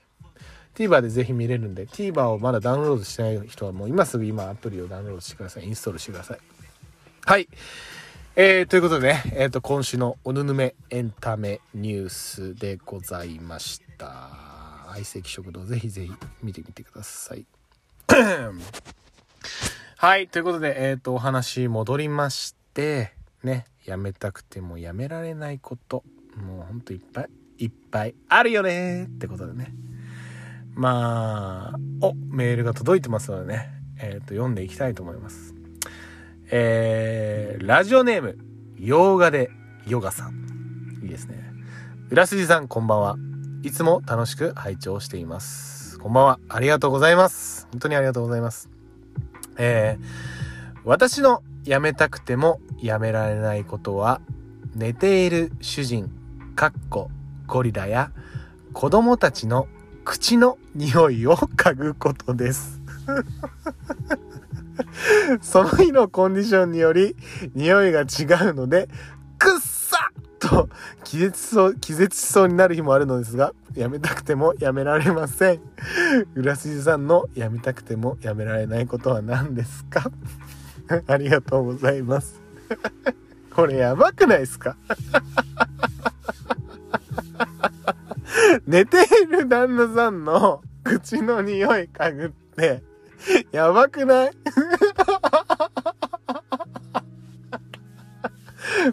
[0.74, 5.66] TVer でぜひ見れるんで、TVer をまだダウンロードしてない人はもう今すぐ今アプリをダウンロードしてください。
[5.66, 6.38] インストールしてください。
[7.24, 7.48] はい。
[8.36, 14.28] えー、ということでね、えっ、ー、と、今週のおぬぬめエンタメニュースでございました。
[14.92, 16.12] 相席食堂、ぜひぜひ
[16.42, 17.46] 見てみてください。
[19.98, 23.12] はい、ということで、えっ、ー、と、お話戻りまして、
[23.44, 26.02] ね、やめたくてもやめられないこと、
[26.36, 27.28] もうほんといっぱい
[27.58, 29.72] いっぱいあるよねってことでね。
[30.74, 33.70] まあ、お、メールが届いてますのでね、
[34.00, 35.53] えっ、と、読んでいきたいと思います。
[36.50, 38.38] えー、ラジオネーム、
[38.78, 39.50] 洋画で
[39.86, 41.00] ヨガさん。
[41.02, 41.42] いいですね。
[42.10, 43.16] 浦筋さん、こんばんは。
[43.62, 45.98] いつも楽しく拝聴しています。
[45.98, 46.38] こんばんは。
[46.50, 47.66] ありがとうございます。
[47.72, 48.68] 本当にありがとうございます。
[49.56, 54.20] えー、私のやめたくてもやめられないことは、
[54.74, 56.10] 寝ている主人、
[56.56, 57.10] かっこ
[57.46, 58.10] ゴリラや
[58.74, 59.66] 子供たちの
[60.04, 62.82] 口の匂いを嗅ぐことです。
[65.40, 67.16] その日のコンディションにより
[67.54, 68.04] 匂いが違
[68.50, 68.88] うので、
[69.38, 70.68] くっさとと
[71.04, 75.60] 気絶しそう気絶しそうになる日もあるのですがやめたくてもやめられません。
[76.34, 80.10] 浦筋さんのやめたくてもやめられないことは何ですか？
[81.08, 82.42] ありがとうございます。
[83.54, 84.76] これやばくないですか？
[88.66, 92.82] 寝ている旦那さんの口の匂い嗅ぐって
[93.52, 94.30] やばくない？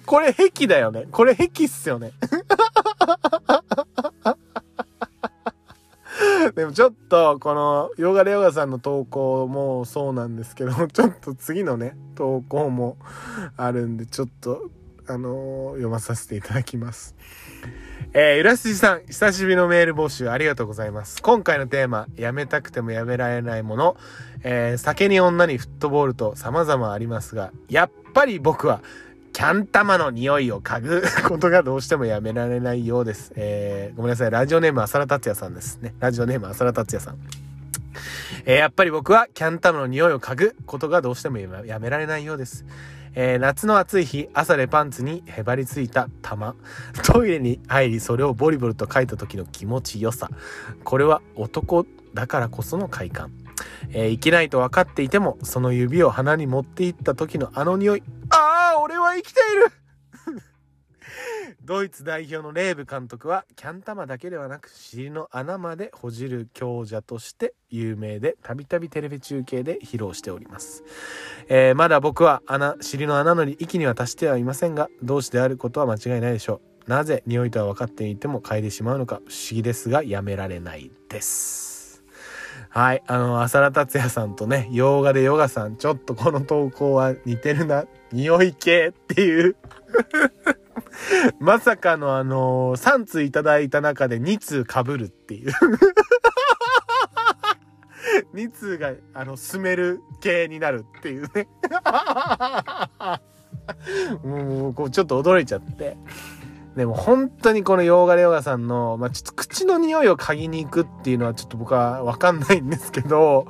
[0.05, 1.07] これ癖だよね。
[1.11, 2.11] これ癖っすよね。
[6.55, 12.97] でもちょっと、この、ヨガレヨガさんの投稿もそうなんですけど、ちょっと次のね、投稿も
[13.57, 14.69] あるんで、ちょっと、
[15.07, 17.15] あのー読まさせていただきます。
[18.14, 21.22] えー、浦筋さん、久しぶりのメール募集ありがとうございます。
[21.22, 23.95] 今回のテーマ、やめたくてもやめられないもの、
[24.43, 28.82] えー酒に女にフットボールと様々ありますが、やっぱり僕は、
[29.32, 33.32] キャン玉の匂いを嗅ぐ ことがどうしてもやめられないようです。
[33.38, 34.32] えー、ごめんなさい。
[34.32, 35.93] ラジオネーム浅田達也さんですね。
[36.01, 37.18] ラジオネーム浅田達也さん。
[38.45, 42.66] えーやっぱり僕はキャン玉の匂いを嗅ぐことがどうしてもやめられないようです。
[43.14, 46.55] えー夏の暑い日、朝でパンツにへばりついた玉。
[47.03, 50.30] トイレに入り、それをボリボリと書いた時の気持ちよさ。
[50.84, 53.32] これは男だからこその快感。
[53.89, 58.03] えーいけないと分かっていても、その指を鼻に持っていった時のあの匂い。
[58.30, 59.80] ああ、俺は生きている
[61.64, 70.84] ドイツ代表のレーブ監督はキャン玉だけではなく尻の穴までほじる強者として有名でたびたびテレビ中継で披露しております、
[71.47, 76.89] えーまだ僕は穴尻の穴の域には達してはいませんが同志であることは間違いないでしょう。
[76.89, 82.03] なぜ匂いとは分かっていても嗅いでしまうのか不思議ですがやめられないです。
[82.70, 87.86] はいあの浅田達也さんとね洋画でヨガさんちょっとこの投稿は似てるな。
[88.12, 89.55] 匂い系っていう。
[91.39, 95.51] まさかのあのー、3通いただいた中で2通被るっていう。
[98.33, 101.47] 2通が、あの、進める系になるっていうね。
[104.23, 105.97] もう、こう、ちょっと驚いちゃって。
[106.75, 113.47] でも本当にこのヨーガレヨガさんの、まあ、ちょっと口の匂いを嗅ぎに行くっていうのはちょっと僕はわかんないんですけど、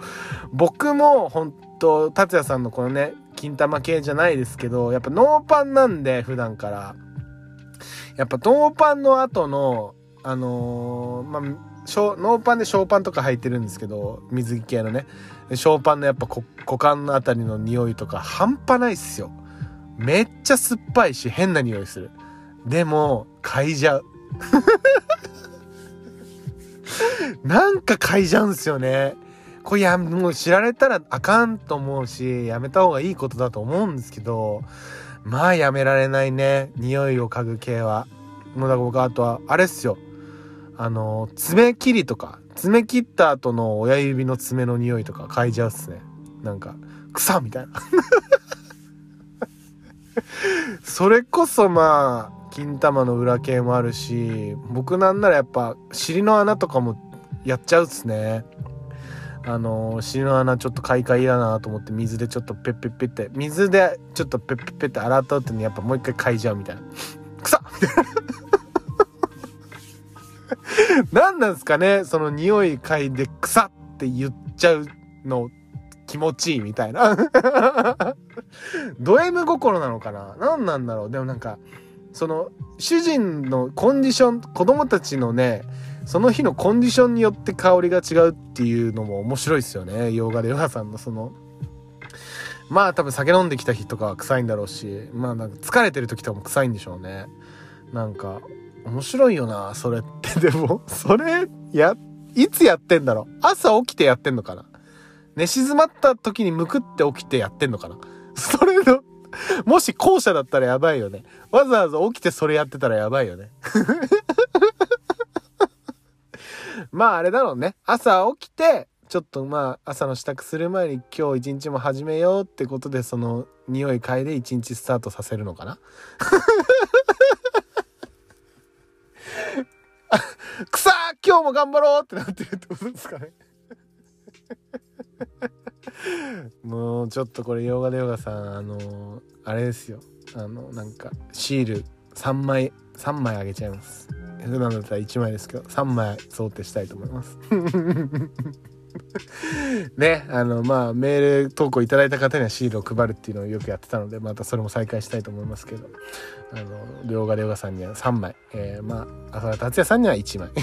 [0.52, 6.96] 僕も本当達也さんのこのね、金玉系じゃないですけど、やっぱノーパンなんで、普段から。
[8.18, 11.42] やっぱノーパンの後の、あのーまあ、
[11.86, 15.06] ショーノーパンでショーパンとか履いてるんですけど、水着系のね。
[15.54, 19.32] ショーパンのやっぱ股股間のあたりの匂いとか半端ないっすよ。
[19.98, 22.12] めっちゃ酸っぱいし変な匂いする。
[22.66, 24.04] でも、嗅いじゃう。
[27.44, 29.16] なんか嗅いじゃうんすよね。
[29.64, 34.64] これや、もう知られたらあかんと思うし、やめた方がいいことだと思うんですけど、
[35.24, 36.72] まあやめられないね。
[36.76, 38.08] 匂いを嗅ぐ系は。
[38.56, 39.98] もうだから僕あとは、あれっすよ。
[40.78, 46.02] あの、爪切りとか、爪切った後の親指の爪の匂いとか嗅いじゃうっすね。
[46.44, 46.76] なんか、
[47.14, 47.74] 草みたいな。
[50.84, 56.98] それこそまあ、金玉の裏系もあるし、僕なんならやっぱ尻の穴とかも
[57.46, 58.44] やっちゃうっすね。
[59.46, 66.82] あのー、尻の穴ちょっと買い替えだなと思って水でちょっとペッペッペッって、水でちょっとペッペッペッって洗った後にやっぱもう一回嗅いじゃうみたいな。
[67.42, 67.62] 草
[71.12, 74.86] 何なんですかねその匂い嗅いで草って言っちゃう
[75.26, 75.50] の
[76.08, 77.16] 気持ちいいみたいな。
[79.00, 80.36] ド M 心なのかな？
[80.40, 81.10] 何なんだろう？
[81.10, 81.58] でもなんか、
[82.12, 85.62] その、主人のコンディション、子供たちのね、
[86.12, 90.12] その日のコンディションによって香りが違うっていうのも面白いですよね。
[90.12, 91.32] 洋画でヨガさんのその、
[92.70, 97.28] まあ多分酒飲んできた日とかは臭いんだろうし、まあなんか疲れてる時とかも臭いんでしょうね。
[97.94, 98.42] なんか、
[98.84, 100.42] 面白いよな、それって。
[100.42, 101.96] でも、それ、や、
[102.36, 103.40] いつやってんだろう？
[103.42, 104.66] 朝起きてやってんのかな？
[105.38, 107.98] 寝静まった時にむくって起きてやってんのかな？
[108.36, 109.00] それの、
[109.66, 111.24] もし後者だったらやばいよね。
[111.52, 113.50] わざわざ起きてそれやってたらやばいよね。
[116.92, 117.76] まああれだろうね。
[117.86, 125.80] 朝起きて、ちょっとまあ朝の支度する前に今日一日も始めようってことでその匂い嗅いで一日スタートさせるのかな？
[130.70, 130.92] くさ
[131.26, 133.32] 今日も頑張ろうってなってるってことですかね？
[136.64, 140.00] もうちょっとこれヨガでヨガさんあのあれですよ。
[140.36, 141.84] あのなんかシール
[142.16, 144.10] 3枚3枚あげちゃいます。
[144.44, 147.38] 普段だったら1枚ですけど3枚想定したいと思います。
[149.98, 155.88] ね、あの、まあ、メール投稿いただいた方にはシールを配るっていうのをよくやってたので、またそれも再開したいと思いますけど、
[156.54, 156.66] あの、
[157.06, 160.50] 両賀両賀さんには3枚、えー、まあ、浅田達也さんには1枚。